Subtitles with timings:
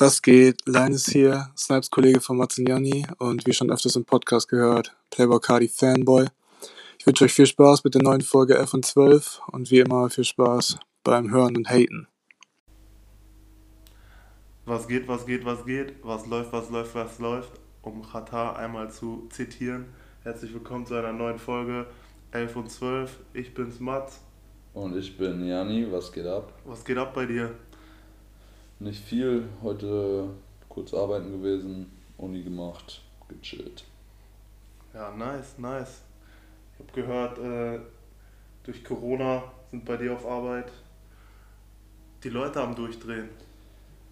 [0.00, 0.64] Was geht?
[0.64, 5.66] Linus hier, Snipes Kollege von Mazziniani und wie schon öfters im Podcast gehört, Playboy Cardi
[5.66, 6.28] Fanboy.
[7.00, 10.08] Ich wünsche euch viel Spaß mit der neuen Folge F und 12 und wie immer
[10.08, 12.06] viel Spaß beim Hören und Haten.
[14.66, 17.50] Was geht, was geht, was geht, was läuft, was läuft, was läuft,
[17.82, 19.86] um Qatar einmal zu zitieren.
[20.22, 21.88] Herzlich willkommen zu einer neuen Folge
[22.30, 23.18] 11 und 12.
[23.32, 24.20] Ich bin's Mats.
[24.74, 26.52] Und ich bin Jani, was geht ab?
[26.64, 27.52] Was geht ab bei dir?
[28.80, 30.28] Nicht viel, heute
[30.68, 33.84] kurz arbeiten gewesen, Uni gemacht, gechillt.
[34.94, 36.02] Ja, nice, nice.
[36.72, 37.80] Ich habe gehört, äh,
[38.62, 40.70] durch Corona sind bei dir auf Arbeit
[42.22, 43.28] die Leute am Durchdrehen.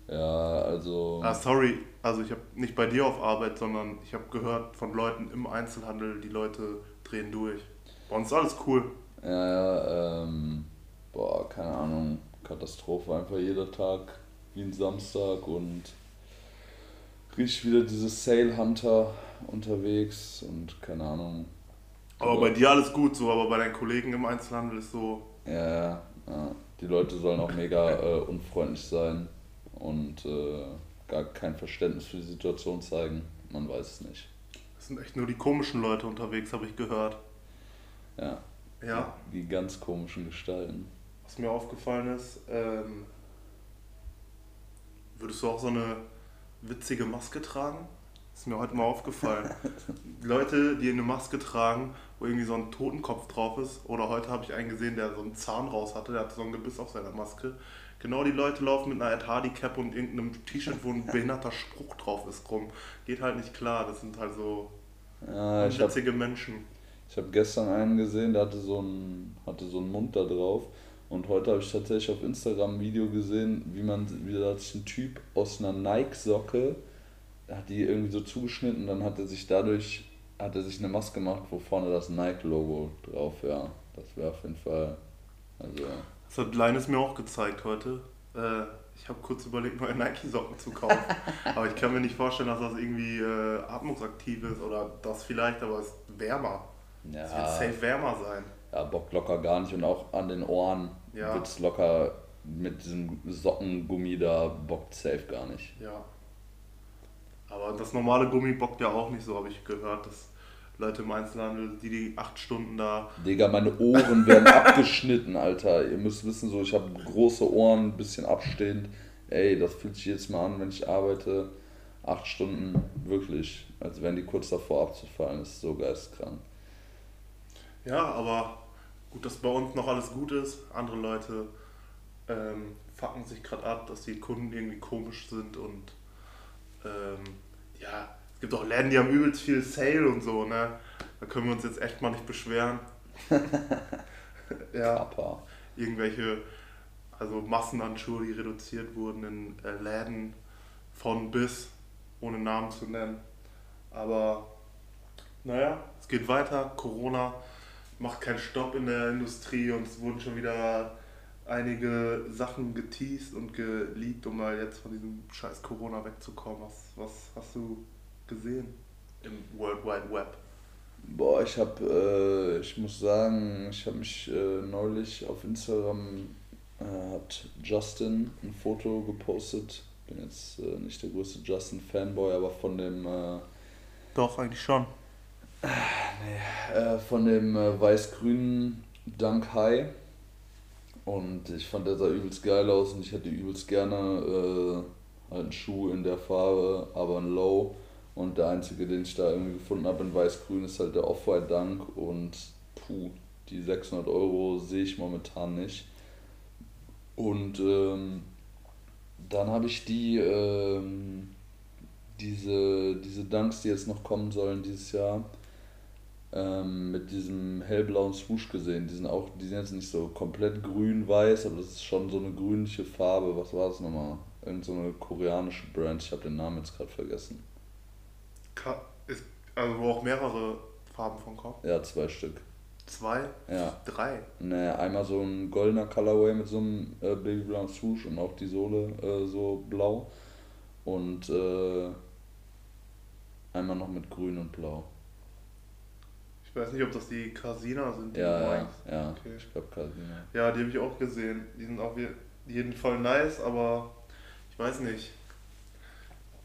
[0.09, 1.21] Ja, also.
[1.23, 4.93] Ah, sorry, also ich habe nicht bei dir auf Arbeit, sondern ich habe gehört von
[4.95, 7.61] Leuten im Einzelhandel, die Leute drehen durch.
[8.09, 8.91] Bei uns ist alles cool.
[9.23, 10.65] Ja, ja, ähm,
[11.13, 14.19] boah, keine Ahnung, Katastrophe einfach jeder Tag
[14.57, 15.83] wie ein Samstag und
[17.37, 19.13] riech wieder diese Sale Hunter
[19.49, 21.45] unterwegs und keine Ahnung.
[22.19, 25.23] Aber bei dir alles gut so, aber bei deinen Kollegen im Einzelhandel ist so.
[25.45, 26.55] Ja, ja.
[26.81, 29.29] Die Leute sollen auch mega äh, unfreundlich sein
[29.75, 30.65] und äh,
[31.07, 33.23] gar kein Verständnis für die Situation zeigen.
[33.51, 34.29] Man weiß es nicht.
[34.79, 37.19] Es sind echt nur die komischen Leute unterwegs, habe ich gehört.
[38.19, 38.43] Ja.
[38.83, 39.15] Ja.
[39.31, 40.89] Die, die ganz komischen Gestalten.
[41.25, 43.05] Was mir aufgefallen ist, ähm,
[45.19, 45.97] würdest du auch so eine
[46.63, 47.89] witzige Maske tragen?
[48.37, 49.49] ist mir heute mal aufgefallen.
[50.23, 54.45] Leute, die eine Maske tragen, wo irgendwie so ein Totenkopf drauf ist, oder heute habe
[54.45, 56.91] ich einen gesehen, der so einen Zahn raus hatte, der hatte so ein Gebiss auf
[56.91, 57.55] seiner Maske.
[57.99, 61.51] Genau die Leute laufen mit einer Ed Hardy Cap und irgendeinem T-Shirt, wo ein behinderter
[61.51, 62.69] Spruch drauf ist, rum.
[63.07, 64.71] Geht halt nicht klar, das sind halt so
[65.27, 66.67] Ja, hab, Menschen.
[67.09, 70.65] ich habe gestern einen gesehen, der hatte so einen, hatte so einen Mund da drauf.
[71.09, 74.61] Und heute habe ich tatsächlich auf Instagram ein Video gesehen, wie man, wie da hat
[74.61, 76.75] sich ein Typ aus einer Nike-Socke,
[77.49, 80.05] hat die irgendwie so zugeschnitten, dann hat er sich dadurch,
[80.39, 83.71] hat er sich eine Maske gemacht, wo vorne das Nike-Logo drauf, ja.
[83.95, 84.97] Das wäre auf jeden Fall,
[85.59, 85.85] also,
[86.29, 88.01] Das hat Linus mir auch gezeigt heute.
[88.35, 88.63] Äh,
[88.97, 90.99] ich habe kurz überlegt, neue Nike-Socken zu kaufen.
[91.45, 95.63] aber ich kann mir nicht vorstellen, dass das irgendwie äh, atmungsaktiv ist oder das vielleicht,
[95.63, 96.65] aber es ist wärmer.
[97.05, 98.45] Es wird ja, safe wärmer sein.
[98.73, 101.35] Ja, bockt locker gar nicht und auch an den Ohren Ja.
[101.35, 102.13] wird es locker
[102.45, 105.75] mit diesem Sockengummi da bockt safe gar nicht.
[105.81, 106.05] Ja.
[107.49, 110.31] Aber das normale Gummi bockt ja auch nicht so, habe ich gehört, dass
[110.79, 113.09] Leute im Einzelhandel, die die acht Stunden da.
[113.25, 115.89] Digga, meine Ohren werden abgeschnitten, Alter.
[115.89, 118.89] Ihr müsst wissen, so ich habe große Ohren, ein bisschen abstehend.
[119.31, 121.51] Ey, das fühlt sich jetzt mal an, wenn ich arbeite.
[122.03, 123.67] Acht Stunden, wirklich.
[123.81, 125.39] Als wären die kurz davor abzufallen.
[125.41, 126.39] Das ist so geistkrank.
[127.87, 128.59] Ja, aber
[129.11, 130.59] gut, dass bei uns noch alles gut ist.
[130.75, 131.47] Andere Leute
[132.29, 135.95] ähm, fucken sich gerade ab, dass die Kunden irgendwie komisch sind und
[136.85, 137.23] ähm,
[137.81, 140.81] ja, es gibt auch Läden, die haben übelst viel Sale und so, ne?
[141.21, 142.81] Da können wir uns jetzt echt mal nicht beschweren.
[144.73, 145.43] ja, Papa.
[145.77, 146.43] irgendwelche,
[147.19, 150.35] also Massenhandschuhe, die reduziert wurden in äh, Läden
[150.93, 151.69] von bis,
[152.21, 153.21] ohne Namen zu nennen.
[153.93, 154.49] Aber
[155.45, 156.73] naja, es geht weiter.
[156.77, 157.33] Corona
[157.99, 160.97] macht keinen Stopp in der Industrie und es wurden schon wieder
[161.47, 166.61] einige Sachen geteased und geleakt, um mal jetzt von diesem scheiß Corona wegzukommen.
[166.63, 167.85] Was, was hast du
[168.27, 168.67] gesehen
[169.23, 170.37] im World Wide Web?
[171.09, 176.27] Boah, ich hab, äh, ich muss sagen, ich habe mich äh, neulich auf Instagram,
[176.81, 179.83] äh, hat Justin ein Foto gepostet.
[180.09, 183.39] Bin jetzt äh, nicht der größte Justin-Fanboy, aber von dem, äh,
[184.15, 184.87] Doch, eigentlich schon.
[186.75, 188.85] Äh, von dem äh, weiß-grünen
[189.19, 189.87] Dunk High.
[191.05, 195.45] Und ich fand, der sah übelst geil aus und ich hätte übelst gerne äh, halt
[195.45, 197.75] einen Schuh in der Farbe, aber ein Low.
[198.15, 201.47] Und der einzige, den ich da irgendwie gefunden habe in weiß-grün, ist halt der Off-White
[201.47, 201.97] Dunk.
[201.97, 202.33] Und
[202.75, 203.11] puh,
[203.49, 205.87] die 600 Euro sehe ich momentan nicht.
[207.15, 208.23] Und ähm,
[209.29, 211.29] dann habe ich die, ähm,
[212.21, 215.25] diese, diese Dunks, die jetzt noch kommen sollen dieses Jahr,
[216.33, 218.87] ähm, mit diesem hellblauen Swoosh gesehen.
[218.89, 222.19] Die sind auch, die sind jetzt nicht so komplett grün-weiß, aber das ist schon so
[222.19, 223.37] eine grünliche Farbe.
[223.37, 224.19] Was war das nochmal?
[224.45, 227.43] Irgend so eine koreanische Brand, ich habe den Namen jetzt gerade vergessen.
[228.55, 229.25] Ka- Ist,
[229.55, 230.57] also wo auch mehrere
[230.95, 231.55] Farben von kommen.
[231.63, 232.41] Ja, zwei Stück.
[232.87, 233.29] Zwei?
[233.51, 233.81] Ja.
[233.85, 234.21] Drei.
[234.39, 238.47] Ne, einmal so ein goldener Colorway mit so einem äh, babyblauen Swoosh und auch die
[238.47, 240.07] Sohle äh, so blau.
[240.85, 241.89] Und äh,
[243.53, 244.85] einmal noch mit grün und blau.
[246.57, 248.17] Ich weiß nicht, ob das die Casina sind.
[248.17, 249.11] Die Ja, ja, ja.
[249.11, 249.35] Okay.
[249.37, 250.25] Ich glaube Casina.
[250.33, 251.45] Ja, die habe ich auch gesehen.
[251.59, 252.09] Die sind auf je-
[252.47, 253.91] jeden Fall nice, aber
[254.51, 255.13] ich weiß nicht.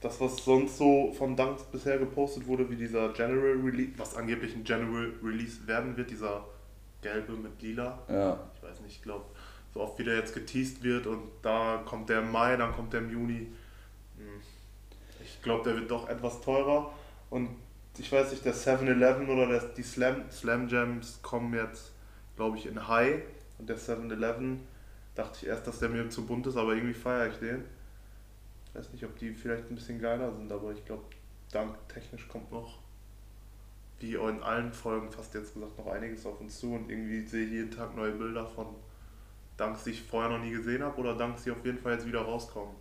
[0.01, 4.53] das, was sonst so von Dunks bisher gepostet wurde, wie dieser General Release, was angeblich
[4.55, 6.43] ein General Release werden wird, dieser
[7.03, 7.99] gelbe mit lila.
[8.09, 8.37] Ja.
[8.57, 9.23] Ich weiß nicht, ich glaube,
[9.73, 12.91] so oft wie der jetzt geteased wird und da kommt der im Mai, dann kommt
[12.93, 13.47] der im Juni.
[14.17, 14.41] Hm.
[15.23, 16.91] Ich glaube, der wird doch etwas teurer
[17.29, 17.49] und
[17.97, 21.91] ich weiß nicht, der 7-Eleven oder der, die Slam, Slam Jams kommen jetzt,
[22.35, 23.21] glaube ich, in High
[23.57, 24.61] und der 7-Eleven
[25.15, 27.63] dachte ich erst, dass der mir zu bunt ist, aber irgendwie feiere ich den.
[28.65, 31.03] Ich weiß nicht, ob die vielleicht ein bisschen geiler sind, aber ich glaube,
[31.51, 32.79] dank technisch kommt noch,
[33.99, 37.45] wie in allen Folgen fast jetzt gesagt, noch einiges auf uns zu und irgendwie sehe
[37.45, 38.67] ich jeden Tag neue Bilder von
[39.57, 42.07] Danks, die ich vorher noch nie gesehen habe oder Danks, die auf jeden Fall jetzt
[42.07, 42.73] wieder rauskommen.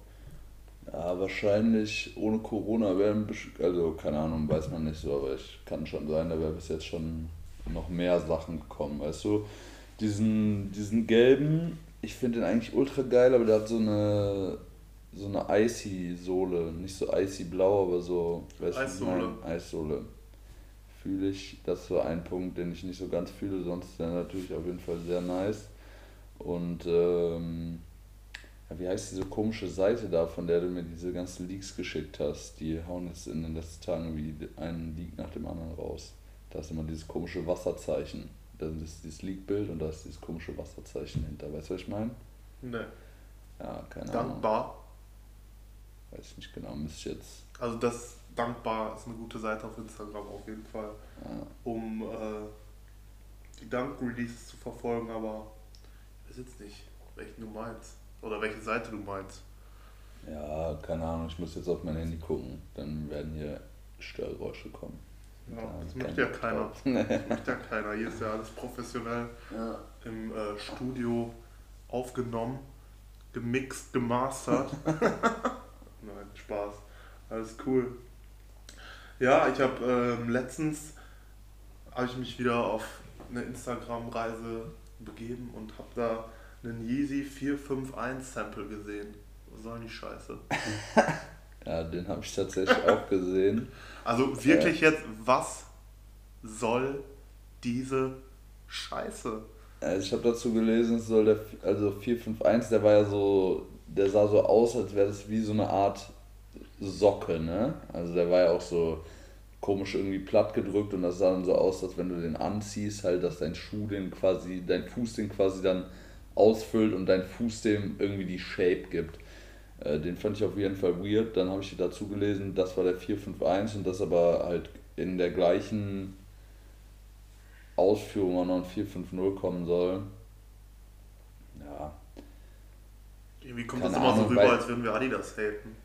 [0.92, 3.28] Ja, wahrscheinlich ohne Corona wären,
[3.62, 6.68] also keine Ahnung, weiß man nicht so, aber ich kann schon sein, da wäre bis
[6.68, 7.28] jetzt schon
[7.72, 8.98] noch mehr Sachen gekommen.
[9.00, 9.44] Weißt du,
[10.00, 14.58] diesen, diesen gelben, ich finde den eigentlich ultra geil, aber der hat so eine
[15.12, 19.34] so eine icy Sohle, nicht so icy blau, aber so, weißt Eissohle.
[19.42, 20.04] du, Eissohle.
[21.02, 24.08] Fühle ich, das so ein Punkt, den ich nicht so ganz fühle, sonst ist der
[24.08, 25.68] natürlich auf jeden Fall sehr nice.
[26.38, 27.80] Und ähm,
[28.78, 32.60] wie heißt diese komische Seite da, von der du mir diese ganzen Leaks geschickt hast?
[32.60, 36.12] Die hauen jetzt in den letzten Tagen wie einen Leak nach dem anderen raus.
[36.50, 38.28] Da ist immer dieses komische Wasserzeichen.
[38.58, 41.52] Da ist dieses Leak-Bild und da ist dieses komische Wasserzeichen hinter.
[41.52, 42.10] Weißt du, was ich meine?
[42.62, 42.86] Ne.
[43.58, 44.30] Ja, keine Ahnung.
[44.32, 44.84] Dankbar.
[46.10, 47.44] Weiß ich nicht genau, müsste ich jetzt.
[47.58, 50.90] Also das Dankbar ist eine gute Seite auf Instagram auf jeden Fall,
[51.24, 51.46] Ja.
[51.64, 52.46] um äh,
[53.60, 55.46] die Dank-Releases zu verfolgen, aber
[56.24, 56.84] ich weiß jetzt nicht,
[57.16, 57.96] welchen du meinst.
[58.22, 59.42] Oder welche Seite du meinst.
[60.30, 62.60] Ja, keine Ahnung, ich muss jetzt auf mein Handy gucken.
[62.74, 63.60] Dann werden hier
[63.98, 64.98] Störgeräusche kommen.
[65.48, 66.70] Ja, Da das möchte ja keiner.
[66.84, 67.92] Das möchte ja keiner.
[67.94, 69.78] Hier ist ja alles professionell Ja.
[70.04, 71.32] im äh, Studio
[71.88, 72.58] aufgenommen,
[73.32, 74.70] gemixt, gemastert.
[74.86, 76.74] Nein, Spaß.
[77.30, 77.96] Alles cool.
[79.18, 80.94] Ja, ich habe ähm, letztens
[81.92, 82.84] habe ich mich wieder auf
[83.30, 84.64] eine Instagram-Reise
[85.00, 86.24] begeben und habe da
[86.62, 89.14] einen Yeezy 451 Sample gesehen.
[89.50, 90.38] Was soll die Scheiße?
[91.66, 93.68] ja, den habe ich tatsächlich auch gesehen.
[94.04, 95.64] Also wirklich jetzt, was
[96.42, 97.02] soll
[97.62, 98.12] diese
[98.68, 99.42] Scheiße?
[99.80, 104.08] Also ich habe dazu gelesen, es soll der, also 451, der war ja so, der
[104.10, 106.10] sah so aus, als wäre das wie so eine Art
[106.80, 107.74] Socke, ne?
[107.92, 109.02] Also der war ja auch so
[109.60, 113.04] komisch irgendwie platt gedrückt und das sah dann so aus, als wenn du den anziehst,
[113.04, 115.84] halt, dass dein Schuh den quasi, dein Fuß den quasi dann
[116.34, 119.18] ausfüllt und dein Fuß dem irgendwie die Shape gibt.
[119.80, 121.36] Äh, den fand ich auf jeden Fall weird.
[121.36, 125.30] Dann habe ich dazu gelesen, das war der 451 und das aber halt in der
[125.30, 126.16] gleichen
[127.76, 130.02] Ausführung auch noch ein 450 kommen soll.
[131.58, 131.92] Ja.
[133.40, 135.76] Irgendwie kommt Keine das immer so Ahnung, rüber, weil- als würden wir Adidas haten.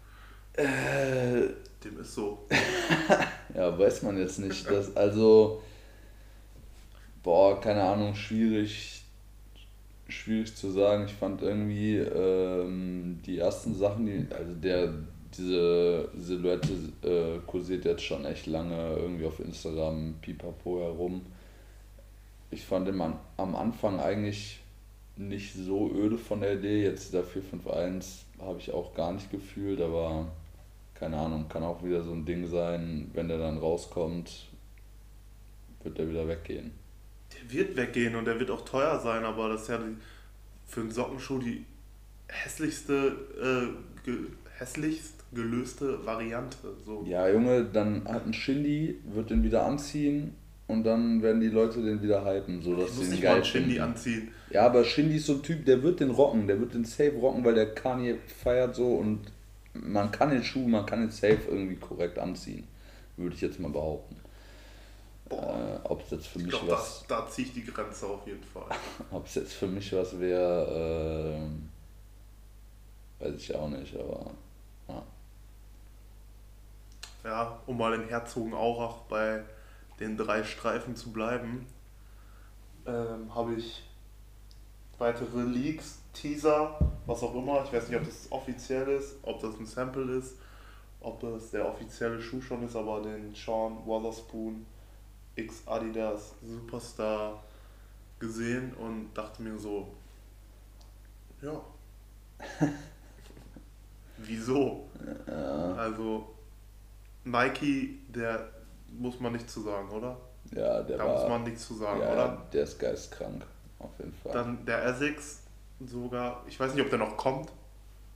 [0.57, 1.49] Äh,
[1.83, 2.45] Dem ist so.
[3.55, 4.69] ja, weiß man jetzt nicht.
[4.69, 5.61] Das, also,
[7.23, 9.04] boah, keine Ahnung, schwierig,
[10.07, 11.05] schwierig zu sagen.
[11.05, 14.93] Ich fand irgendwie ähm, die ersten Sachen, die, also der,
[15.35, 16.69] diese Silhouette
[17.03, 21.21] äh, kursiert jetzt schon echt lange irgendwie auf Instagram, pipapo herum.
[22.51, 24.59] Ich fand den An am Anfang eigentlich
[25.17, 26.83] nicht so öde von der Idee.
[26.83, 30.27] Jetzt der 451 habe ich auch gar nicht gefühlt, aber
[30.93, 34.47] keine Ahnung, kann auch wieder so ein Ding sein, wenn der dann rauskommt,
[35.83, 36.71] wird der wieder weggehen.
[37.49, 39.95] Wird weggehen und der wird auch teuer sein, aber das ist ja die,
[40.65, 41.65] für einen Sockenschuh die
[42.27, 44.17] hässlichste, äh, ge,
[44.57, 46.57] hässlichst gelöste Variante.
[46.85, 47.03] So.
[47.07, 50.33] Ja, Junge, dann hat ein Shindy, wird den wieder anziehen
[50.67, 54.29] und dann werden die Leute den wieder hypen, so dass sie mal geil Shindy anziehen.
[54.49, 57.13] Ja, aber Shindy ist so ein Typ, der wird den rocken, der wird den safe
[57.13, 59.19] rocken, weil der Kanye feiert so und
[59.73, 62.63] man kann den Schuh, man kann den safe irgendwie korrekt anziehen,
[63.17, 64.15] würde ich jetzt mal behaupten.
[65.29, 67.63] Boah, Äh, Ob es jetzt für ich mich glaube, da, was, da ziehe ich die
[67.65, 68.67] Grenze auf jeden Fall.
[69.11, 71.69] ob es jetzt für mich was wäre, ähm,
[73.19, 74.31] weiß ich auch nicht, aber
[74.87, 75.03] ja.
[77.23, 79.43] Ja, um mal in Herzogenaurach bei
[79.99, 81.65] den drei Streifen zu bleiben,
[82.85, 83.83] ähm, habe ich
[84.99, 87.63] weitere Leaks, Teaser, was auch immer.
[87.65, 90.35] Ich weiß nicht, ob das offiziell ist, ob das ein Sample ist,
[91.01, 94.65] ob das der offizielle Schuh schon ist, aber den Sean Wotherspoon
[95.35, 97.43] X Adidas Superstar
[98.19, 99.87] gesehen und dachte mir so,
[101.41, 101.61] ja.
[104.17, 104.87] Wieso?
[105.77, 106.35] Also
[107.23, 108.49] Nike, der
[108.97, 110.17] muss man nichts zu sagen, oder?
[110.51, 112.45] Ja, der Da war, muss man nichts zu sagen, ja, oder?
[112.53, 113.43] der ist geistkrank,
[113.79, 114.31] auf jeden Fall.
[114.31, 115.41] Dann der Essex
[115.85, 117.49] sogar, ich weiß nicht, ob der noch kommt.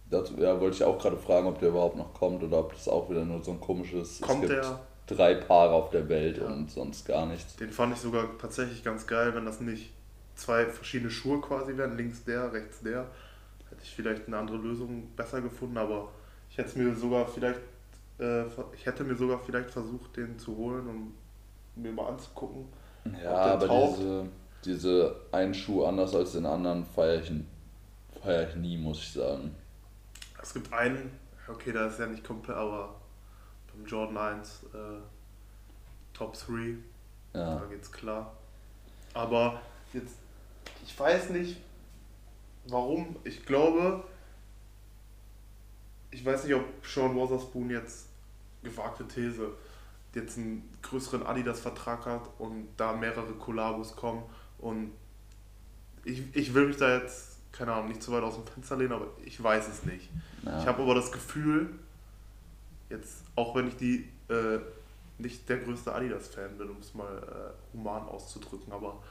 [0.10, 2.88] dazu, ja, wollte ich auch gerade fragen, ob der überhaupt noch kommt oder ob das
[2.88, 4.22] auch wieder nur so ein komisches.
[4.22, 4.80] Kommt gibt der?
[5.10, 6.48] Drei Paare auf der Welt Ja.
[6.48, 7.56] und sonst gar nichts.
[7.56, 9.92] Den fand ich sogar tatsächlich ganz geil, wenn das nicht
[10.36, 13.08] zwei verschiedene Schuhe quasi wären, links der, rechts der.
[13.70, 16.10] Hätte ich vielleicht eine andere Lösung besser gefunden, aber
[16.50, 17.60] ich hätte mir sogar vielleicht,
[18.20, 21.14] äh, ich hätte mir sogar vielleicht versucht, den zu holen, um
[21.76, 22.66] mir mal anzugucken.
[23.24, 23.98] Ja, aber taugt?
[24.00, 24.26] diese,
[24.66, 27.32] diese einen Schuh anders als den anderen feiere ich,
[28.22, 29.56] feier ich nie, muss ich sagen.
[30.42, 31.12] Es gibt einen,
[31.48, 32.96] okay, da ist ja nicht komplett, aber
[33.86, 34.78] Jordan 1 äh,
[36.14, 36.76] Top 3,
[37.34, 37.56] Ja.
[37.60, 38.34] da geht's klar.
[39.14, 39.62] Aber
[39.94, 40.16] jetzt,
[40.86, 41.58] ich weiß nicht,
[42.68, 43.16] warum.
[43.24, 44.04] Ich glaube,
[46.12, 48.08] ich weiß nicht, ob Sean Wotherspoon jetzt,
[48.64, 49.52] gewagte These,
[50.14, 54.24] jetzt einen größeren Adidas-Vertrag hat und da mehrere Kollabos kommen
[54.58, 54.92] und
[56.04, 58.94] ich, ich will mich da jetzt, keine Ahnung, nicht zu weit aus dem Fenster lehnen,
[58.94, 60.10] aber ich weiß es nicht.
[60.44, 60.60] Ja.
[60.60, 61.70] Ich habe aber das Gefühl,
[62.90, 64.60] jetzt, auch wenn ich die äh,
[65.18, 69.02] nicht der größte Adidas-Fan bin, um es mal äh, human auszudrücken, aber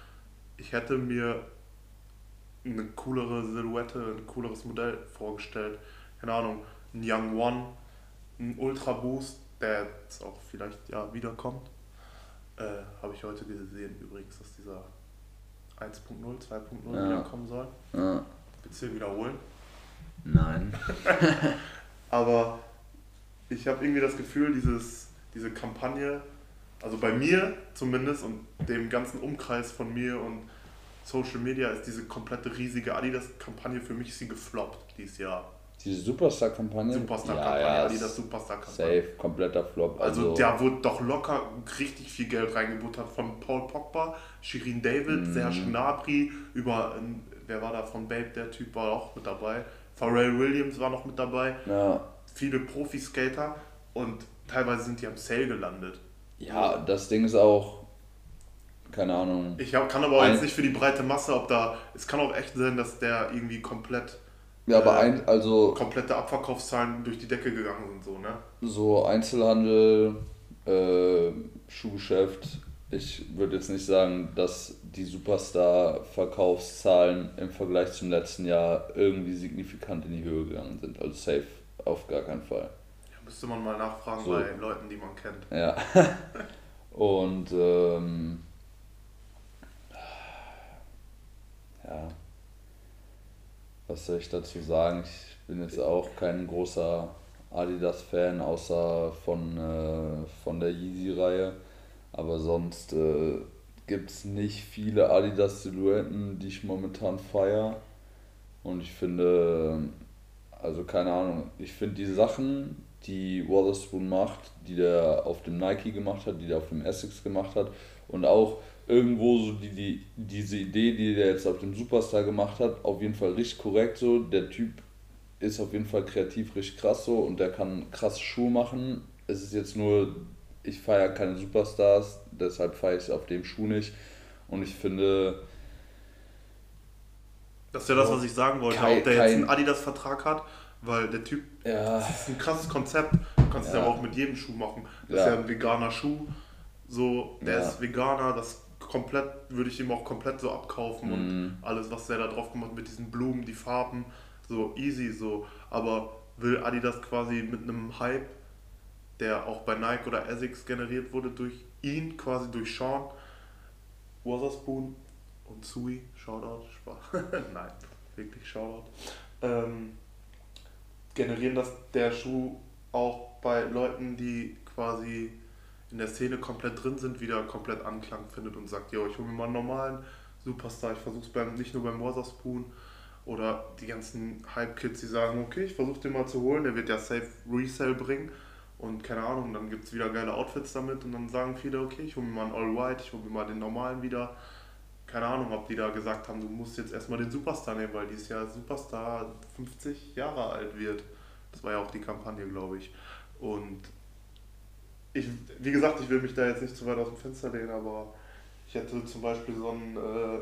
[0.56, 1.42] ich hätte mir
[2.64, 5.78] eine coolere Silhouette, ein cooleres Modell vorgestellt.
[6.20, 7.64] Keine Ahnung, ein Young One,
[8.38, 11.70] ein Ultra Boost, der jetzt auch vielleicht ja wiederkommt.
[12.56, 14.82] Äh, Habe ich heute gesehen übrigens, dass dieser
[15.78, 17.04] 1.0, 2.0 Ja.
[17.06, 17.68] wiederkommen soll.
[17.92, 18.24] Ja.
[18.62, 19.38] Willst du ihn wiederholen?
[20.24, 20.74] Nein.
[22.10, 22.58] Aber
[23.48, 26.20] ich habe irgendwie das Gefühl, dieses, diese Kampagne,
[26.82, 30.42] also bei mir zumindest und dem ganzen Umkreis von mir und
[31.04, 35.50] Social Media ist diese komplette riesige Adidas-Kampagne für mich ist sie gefloppt dieses Jahr.
[35.82, 36.92] Diese Superstar-Kampagne?
[36.92, 39.02] Superstar-Kampagne, ja, ja, Adidas Superstar-Kampagne.
[39.02, 40.00] Safe, kompletter Flop.
[40.00, 41.40] Also, Also, da wurde doch locker
[41.78, 45.32] richtig viel Geld reingebuttert von Paul Pogba, Shirin David, Mhm.
[45.32, 46.96] Serge Gnabry, über,
[47.46, 49.64] wer war da von Babe, der Typ war auch mit dabei,
[49.94, 52.00] Pharrell Williams war noch mit dabei, ja,
[52.38, 53.56] viele Profiskater
[53.94, 55.98] und teilweise sind die am Sale gelandet.
[56.38, 57.84] ja, das Ding ist auch,
[58.92, 59.54] keine Ahnung.
[59.58, 62.20] Ich hab, kann aber auch jetzt nicht für die breite Masse, ob da, es kann
[62.20, 64.18] auch echt sein, dass der irgendwie komplett,
[64.66, 68.36] Ja, aber äh, ein, also komplette Abverkaufszahlen durch die Decke gegangen sind, so, ne?
[68.62, 70.16] so Einzelhandel,
[70.64, 71.30] äh,
[71.68, 79.34] Schuhgeschäft, ich würde jetzt nicht sagen, dass die Superstar-Verkaufszahlen im Vergleich zum letzten Jahr irgendwie
[79.34, 80.98] signifikant in die Höhe gegangen sind.
[81.02, 81.44] Also safe
[81.84, 82.70] auf gar keinen Fall.
[83.10, 84.32] Ja, müsste man mal nachfragen So.
[84.32, 85.46] bei Leuten, die man kennt.
[85.50, 85.76] Ja.
[86.92, 88.42] Und ähm,
[91.84, 92.08] ja,
[93.86, 95.04] was soll ich dazu sagen?
[95.04, 97.08] Ich bin jetzt auch kein großer
[97.50, 101.52] Adidas-Fan, außer von, äh, von der Yeezy-Reihe.
[102.12, 103.38] Aber sonst äh,
[103.86, 107.76] gibt es nicht viele Adidas-Silhouetten, die ich momentan feiere.
[108.62, 109.84] Und ich finde,
[110.62, 115.92] also keine Ahnung, ich finde die Sachen, die Wotherspoon macht, die der auf dem Nike
[115.92, 117.70] gemacht hat, die der auf dem Essex gemacht hat
[118.08, 122.58] und auch irgendwo so die, die, diese Idee, die der jetzt auf dem Superstar gemacht
[122.58, 124.18] hat, auf jeden Fall richtig korrekt so.
[124.20, 124.72] Der Typ
[125.40, 129.02] ist auf jeden Fall kreativ richtig krass so und der kann krasse Schuhe machen.
[129.26, 130.16] Es ist jetzt nur,
[130.62, 133.92] ich feiere keine Superstars, deshalb feiere ich auf dem Schuh nicht.
[134.48, 135.42] Und ich finde,
[137.78, 140.42] Das ist ja das, was ich sagen wollte, Kein- ob der jetzt einen Adidas-Vertrag hat,
[140.82, 143.84] weil der Typ, ja, das ist ein krasses Konzept, du kannst es Ja.
[143.86, 144.84] auch mit jedem Schuh machen.
[145.08, 145.24] Das Ja.
[145.26, 146.26] ist ja ein veganer Schuh,
[146.88, 151.14] so, der ist Veganer, das komplett, würde ich ihm auch komplett so abkaufen Mhm.
[151.14, 154.04] und alles, was der da drauf gemacht hat mit diesen Blumen, die Farben,
[154.48, 158.26] so easy, so, aber will Adidas quasi mit einem Hype,
[159.20, 163.02] der auch bei Nike oder Essex generiert wurde, durch ihn, quasi durch Sean,
[164.24, 164.96] Wotherspoon
[165.46, 167.22] und Sui, Shoutout, Spaß.
[167.54, 167.70] Nein,
[168.14, 168.84] wirklich Shoutout.
[169.40, 169.94] Ähm,
[171.14, 172.56] generieren das der Schuh
[172.92, 175.32] auch bei Leuten, die quasi
[175.90, 179.26] in der Szene komplett drin sind, wieder komplett Anklang findet und sagt, yo, ich hole
[179.26, 179.98] mir mal einen normalen
[180.44, 182.66] Superstar, ich versuche es beim, nicht nur beim Wotherspoon
[183.24, 186.90] oder die ganzen Hype-Kids, die sagen, okay, ich versuche den mal zu holen, der wird
[186.90, 188.30] ja safe Resale bringen
[188.76, 192.02] und keine Ahnung, dann gibt es wieder geile Outfits damit und dann sagen viele, okay,
[192.02, 194.36] ich hole mir mal einen All-White, ich hole mir mal den normalen wieder.
[195.10, 198.06] Keine Ahnung, ob die da gesagt haben, du musst jetzt erstmal den Superstar nehmen, weil
[198.06, 201.02] dieses Jahr Superstar 50 Jahre alt wird.
[201.50, 202.94] Das war ja auch die Kampagne, glaube ich.
[203.40, 203.80] Und
[205.14, 205.26] ich,
[205.58, 208.12] wie gesagt, ich will mich da jetzt nicht zu weit aus dem Fenster lehnen, aber
[208.66, 210.40] ich hätte zum Beispiel so einen äh,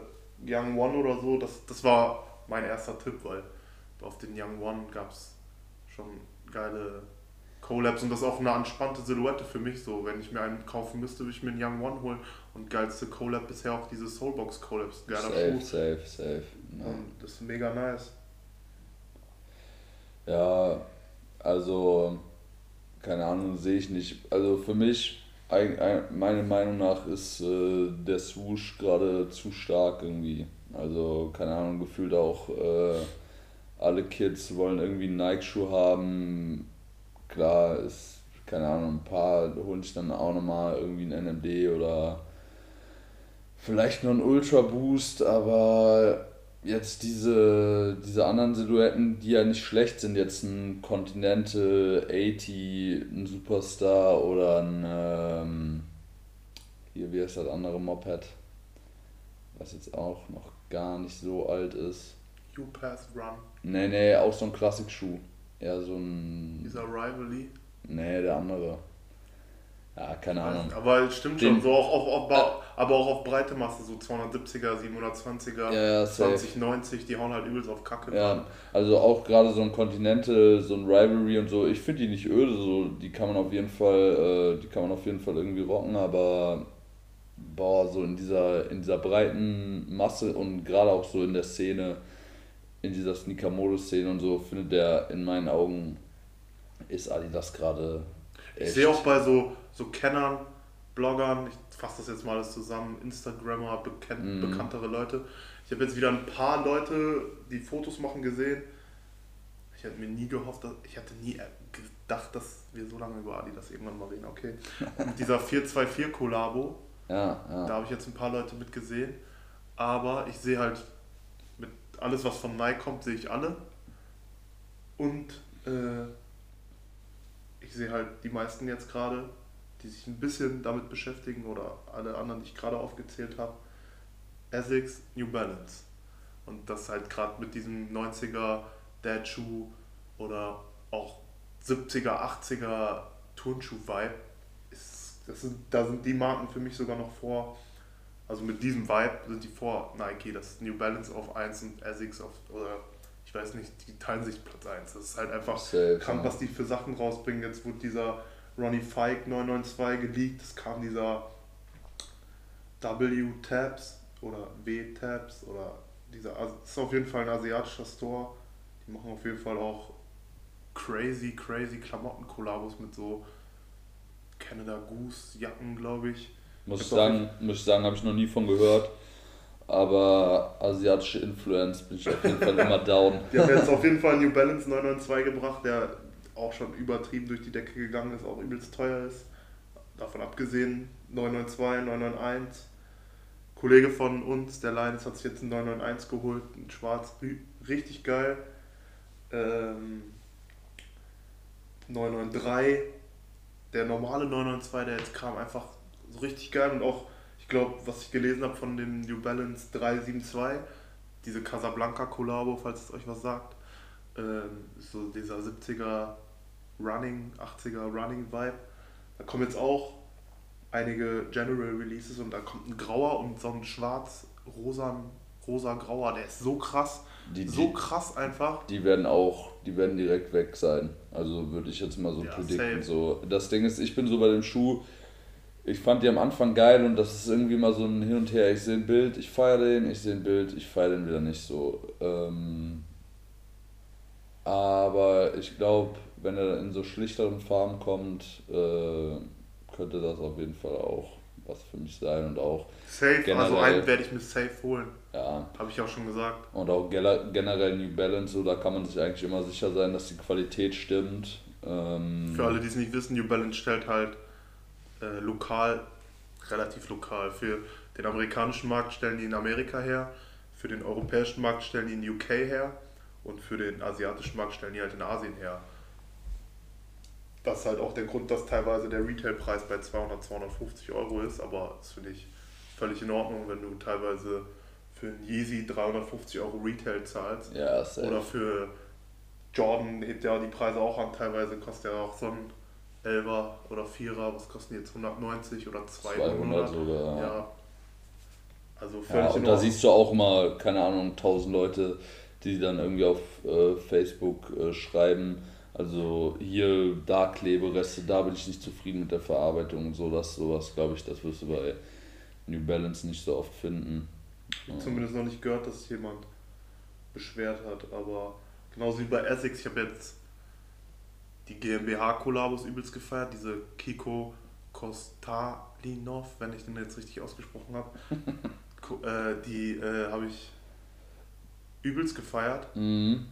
[0.53, 3.43] Young One oder so, das, das war mein erster Tipp, weil
[4.01, 5.35] auf den Young One gab es
[5.87, 6.07] schon
[6.51, 7.03] geile
[7.67, 10.05] Collabs und das ist auch eine entspannte Silhouette für mich so.
[10.05, 12.19] Wenn ich mir einen kaufen müsste, würde ich mir einen Young One holen
[12.55, 15.05] und geilste Collab bisher auch diese Soulbox Collabs.
[15.07, 15.61] Geiler safe, Schuh.
[15.61, 16.43] safe, safe.
[16.79, 16.87] Ja.
[16.87, 18.13] Und das ist mega nice.
[20.27, 20.81] Ja,
[21.41, 22.19] also,
[23.03, 24.17] keine Ahnung, sehe ich nicht.
[24.31, 25.25] Also für mich,
[26.11, 30.47] meiner Meinung nach, ist äh, der Swoosh gerade zu stark irgendwie.
[30.73, 32.99] Also, keine Ahnung, gefühlt auch äh,
[33.79, 36.69] alle Kids wollen irgendwie einen Nike-Schuh haben.
[37.37, 42.21] Klar, ist, keine Ahnung, ein paar holen sich dann auch nochmal irgendwie ein NMD oder
[43.59, 46.29] vielleicht noch ein Ultra Boost, aber
[46.65, 53.27] jetzt diese, diese anderen Silhouetten, die ja nicht schlecht sind, jetzt ein Continental 80, ein
[53.27, 55.83] Superstar oder ein, ähm,
[56.95, 58.25] hier, wie heißt das andere Moped,
[59.59, 62.15] was jetzt auch noch gar nicht so alt ist.
[62.59, 63.37] U-Pass Run.
[63.63, 65.19] Nee, nee, auch so ein Klassikschuh.
[65.61, 66.61] Ja, so ein.
[66.65, 67.51] Dieser Rivally?
[67.89, 68.79] Nee, der andere.
[69.97, 70.71] Ja, keine Ahnung.
[70.75, 73.95] Aber es stimmt Den, schon, so auch auf, auf, aber auch auf breite Masse, so
[73.95, 78.15] 270er, 720er, ja, ja, 2090, die hauen halt übelst auf Kacke.
[78.15, 78.45] Ja,
[78.75, 82.27] also auch gerade so ein Continental, so ein Rivalry und so, ich finde die nicht
[82.27, 85.37] öde, so, die kann man auf jeden Fall, äh, die kann man auf jeden Fall
[85.37, 86.67] irgendwie rocken, aber
[87.37, 91.97] boah, so in dieser, in dieser breiten Masse und gerade auch so in der Szene,
[92.87, 95.97] in dieser Sneaker-Modus-Szene und so, findet der in meinen Augen,
[96.89, 98.03] ist Adidas gerade.
[98.57, 100.39] Ich sehe auch bei so, so Kennern,
[100.95, 104.51] Bloggern, ich fasse das jetzt mal alles zusammen, Instagrammer, bekannt, mm.
[104.51, 105.25] bekanntere Leute.
[105.67, 108.63] Ich habe jetzt wieder ein paar Leute, die Fotos machen, gesehen.
[109.77, 111.39] Ich hätte mir nie gehofft, dass, ich hatte nie
[111.73, 114.25] gedacht, dass wir so lange über Adidas irgendwann mal reden.
[114.25, 114.55] Okay.
[114.99, 116.79] Und dieser 424-Kollabo,
[117.09, 117.67] ja, ja.
[117.67, 119.15] da habe ich jetzt ein paar Leute mit gesehen.
[119.77, 120.83] Aber ich sehe halt
[122.01, 123.57] alles, was von Nike kommt, sehe ich alle.
[124.97, 126.05] Und äh,
[127.61, 129.29] ich sehe halt die meisten jetzt gerade,
[129.83, 133.55] die sich ein bisschen damit beschäftigen oder alle anderen, die ich gerade aufgezählt habe.
[134.51, 135.85] Essex, New Balance.
[136.47, 138.63] Und das halt gerade mit diesem 90er
[139.03, 139.67] Dad-Schuh
[140.19, 141.19] oder auch
[141.65, 143.03] 70er, 80er
[143.35, 144.15] Turnschuh-Vibe,
[145.27, 147.59] das sind, da sind die Marken für mich sogar noch vor
[148.29, 151.87] also mit diesem Vibe sind die vor Nike, das ist New Balance auf 1 und
[151.87, 152.81] Asics auf, oder
[153.25, 154.93] ich weiß nicht, die teilen sich Platz 1.
[154.95, 157.43] Das ist halt einfach Safe, krank, was die für Sachen rausbringen.
[157.43, 158.23] Jetzt wurde dieser
[158.57, 161.29] Ronnie Fike 992 geleakt, es kam dieser
[162.81, 165.79] W-Tabs oder W-Tabs oder
[166.13, 168.33] dieser, das ist auf jeden Fall ein asiatischer Store.
[168.87, 169.93] Die machen auf jeden Fall auch
[170.75, 173.25] crazy, crazy Klamotten-Kollabos mit so
[174.39, 176.36] Canada Goose Jacken, glaube ich.
[176.67, 178.91] Muss ich sagen, muss ich sagen, habe ich noch nie von gehört.
[179.69, 183.21] Aber asiatische Influence bin ich auf jeden Fall immer down.
[183.33, 185.89] Die haben jetzt auf jeden Fall New Balance 992 gebracht, der
[186.35, 189.27] auch schon übertrieben durch die Decke gegangen ist, auch übelst teuer ist.
[189.97, 192.65] Davon abgesehen 992, 991.
[193.55, 197.15] Kollege von uns, der Linus, hat sich jetzt einen 991 geholt, in schwarz,
[197.67, 198.37] richtig geil.
[199.33, 200.03] Ähm,
[201.89, 202.81] 993,
[203.73, 205.65] der normale 992, der jetzt kam, einfach
[206.23, 207.05] richtig geil und auch,
[207.39, 210.61] ich glaube, was ich gelesen habe von dem New Balance 372,
[211.25, 213.57] diese Casablanca Collabo, falls es euch was sagt,
[214.17, 216.15] ähm, so dieser 70er
[216.79, 218.55] Running, 80er Running Vibe.
[219.19, 219.95] Da kommen jetzt auch
[220.71, 224.27] einige General Releases und da kommt ein grauer und so ein schwarz
[224.57, 225.03] rosa
[225.47, 227.05] rosa grauer, der ist so krass.
[227.35, 228.67] Die, so krass einfach.
[228.67, 230.91] Die werden auch, die werden direkt weg sein.
[231.11, 232.83] Also würde ich jetzt mal so ja, predikten.
[232.83, 234.83] So, das Ding ist, ich bin so bei dem Schuh,
[235.67, 238.33] ich fand die am Anfang geil und das ist irgendwie mal so ein Hin und
[238.33, 238.53] Her.
[238.53, 241.21] Ich sehe ein Bild, ich feiere den, ich sehe ein Bild, ich feiere den wieder
[241.21, 241.83] nicht so.
[242.01, 242.85] Ähm,
[244.45, 249.17] aber ich glaube, wenn er in so schlichteren Farben kommt, äh,
[249.77, 251.11] könnte das auf jeden Fall auch
[251.47, 252.67] was für mich sein und auch.
[252.87, 254.87] Safe, generell, also einen werde ich mir safe holen.
[255.13, 255.49] Ja.
[255.59, 256.55] Habe ich auch schon gesagt.
[256.55, 260.09] Und auch generell New Balance, so da kann man sich eigentlich immer sicher sein, dass
[260.09, 261.41] die Qualität stimmt.
[261.65, 264.17] Ähm, für alle, die es nicht wissen, New Balance stellt halt
[265.01, 265.87] äh, lokal,
[266.49, 267.31] relativ lokal.
[267.31, 267.59] Für
[267.97, 270.13] den amerikanischen Markt stellen die in Amerika her,
[270.55, 272.73] für den europäischen Markt stellen die in UK her
[273.25, 275.61] und für den asiatischen Markt stellen die halt in Asien her.
[277.45, 281.41] Das ist halt auch der Grund, dass teilweise der Retailpreis bei 200, 250 Euro ist,
[281.41, 282.27] aber das finde ich
[282.77, 284.45] völlig in Ordnung, wenn du teilweise
[284.95, 287.55] für einen Yeezy 350 Euro Retail zahlst.
[287.55, 288.07] Ja, safe.
[288.09, 288.69] Oder für
[289.55, 292.51] Jordan hebt ja die Preise auch an, teilweise kostet ja auch so ein
[293.07, 296.37] 11er oder 4er, was kosten die jetzt 190 oder 200?
[296.37, 297.21] 200 sogar.
[297.21, 297.49] Ja.
[298.81, 301.99] Also völlig ja, und da siehst du auch immer, keine Ahnung, 1000 Leute,
[302.45, 305.43] die dann irgendwie auf äh, Facebook äh, schreiben,
[305.73, 310.35] also hier, da Klebereste, da bin ich nicht zufrieden mit der Verarbeitung und so, das
[310.35, 311.75] sowas, glaube ich, das wirst du bei
[312.47, 314.09] New Balance nicht so oft finden.
[314.51, 316.27] Ich habe zumindest noch nicht gehört, dass jemand
[317.13, 318.35] beschwert hat, aber
[318.73, 320.16] genauso wie bei Essex, ich habe jetzt
[321.49, 323.33] die GmbH-Kollabos übelst gefeiert.
[323.33, 324.35] Diese Kiko
[324.73, 327.91] Kostalinov, wenn ich den jetzt richtig ausgesprochen habe.
[329.41, 330.51] äh, die äh, habe ich
[331.83, 332.75] übelst gefeiert.
[332.75, 333.27] Mhm.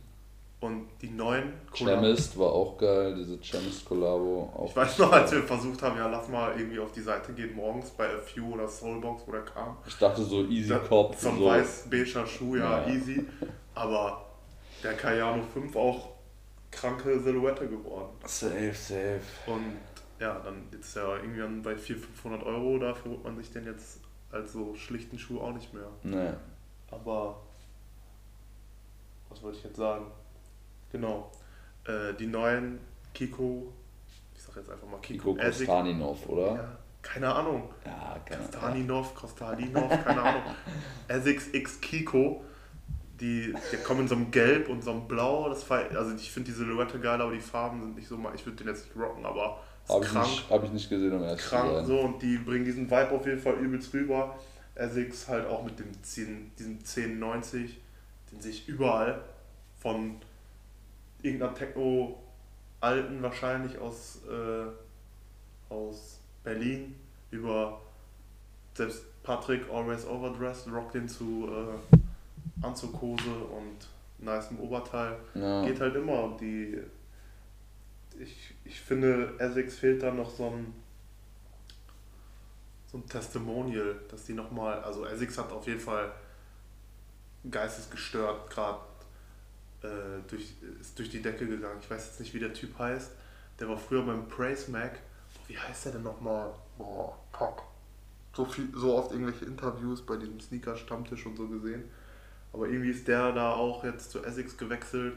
[0.60, 4.64] Und die neuen Chemist war auch geil, diese Chemist-Kollabo.
[4.66, 7.54] Ich weiß noch, als wir versucht haben, ja, lass mal irgendwie auf die Seite gehen
[7.54, 9.76] morgens bei A Few oder Soulbox, wo der kam.
[9.86, 11.14] Ich dachte so Easy da, Cop.
[11.16, 11.44] So ein so.
[11.44, 13.26] weiß-beiger Schuh, ja, ja, easy.
[13.74, 14.24] Aber
[14.82, 16.13] der Cayano 5 auch
[16.76, 18.10] kranke Silhouette geworden.
[18.24, 19.20] Safe, safe.
[19.46, 19.76] Und
[20.20, 24.00] ja, dann ist ja irgendwie bei 400, 500 Euro, dafür holt man sich den jetzt
[24.30, 25.88] als so schlichten Schuh auch nicht mehr.
[26.02, 26.30] Nee.
[26.90, 27.40] Aber,
[29.28, 30.06] was wollte ich jetzt sagen?
[30.92, 31.30] Genau.
[31.86, 32.78] Äh, die neuen
[33.12, 33.72] Kiko,
[34.34, 35.34] ich sag jetzt einfach mal Kiko.
[35.34, 36.54] Kiko Kostaninov, oder?
[36.54, 37.68] Ja, keine Ahnung.
[37.84, 40.42] Ja, keine Kostaninov, Kostalinov, keine Ahnung.
[41.08, 42.44] Essex X Kiko,
[43.20, 45.48] die, die kommen in so einem Gelb und so einem Blau.
[45.48, 48.34] Das war, also ich finde die Silhouette geil, aber die Farben sind nicht so mal.
[48.34, 51.22] Ich würde den jetzt nicht rocken, aber habe ich, nicht, hab ich nicht gesehen, um
[51.22, 54.38] ehrlich Krank so und die bringen diesen Vibe auf jeden Fall übelst rüber.
[54.74, 57.78] Essex halt auch mit dem 10, diesem 1090,
[58.32, 59.22] den sehe ich überall
[59.78, 60.16] von
[61.22, 66.96] irgendeiner Techno-Alten wahrscheinlich aus, äh, aus Berlin
[67.30, 67.80] über
[68.74, 71.96] selbst Patrick Always Overdressed rockt den zu äh,
[72.62, 73.88] Anzughose und
[74.18, 75.16] nicem Oberteil.
[75.34, 75.64] Ja.
[75.64, 76.78] Geht halt immer und die
[78.18, 80.72] ich, ich finde, Essex fehlt da noch so ein
[82.94, 86.12] so ein Testimonial, dass die nochmal, also Essex hat auf jeden Fall
[87.50, 88.78] geistesgestört gerade
[89.82, 91.80] äh, durch, ist durch die Decke gegangen.
[91.80, 93.10] Ich weiß jetzt nicht, wie der Typ heißt.
[93.58, 95.00] Der war früher beim Praise Mac.
[95.48, 96.54] Wie heißt der denn nochmal?
[96.78, 97.64] Boah, fuck.
[98.32, 101.84] So, viel, so oft irgendwelche Interviews bei diesem Sneaker-Stammtisch und so gesehen.
[102.54, 105.14] Aber irgendwie ist der da auch jetzt zu Essex gewechselt.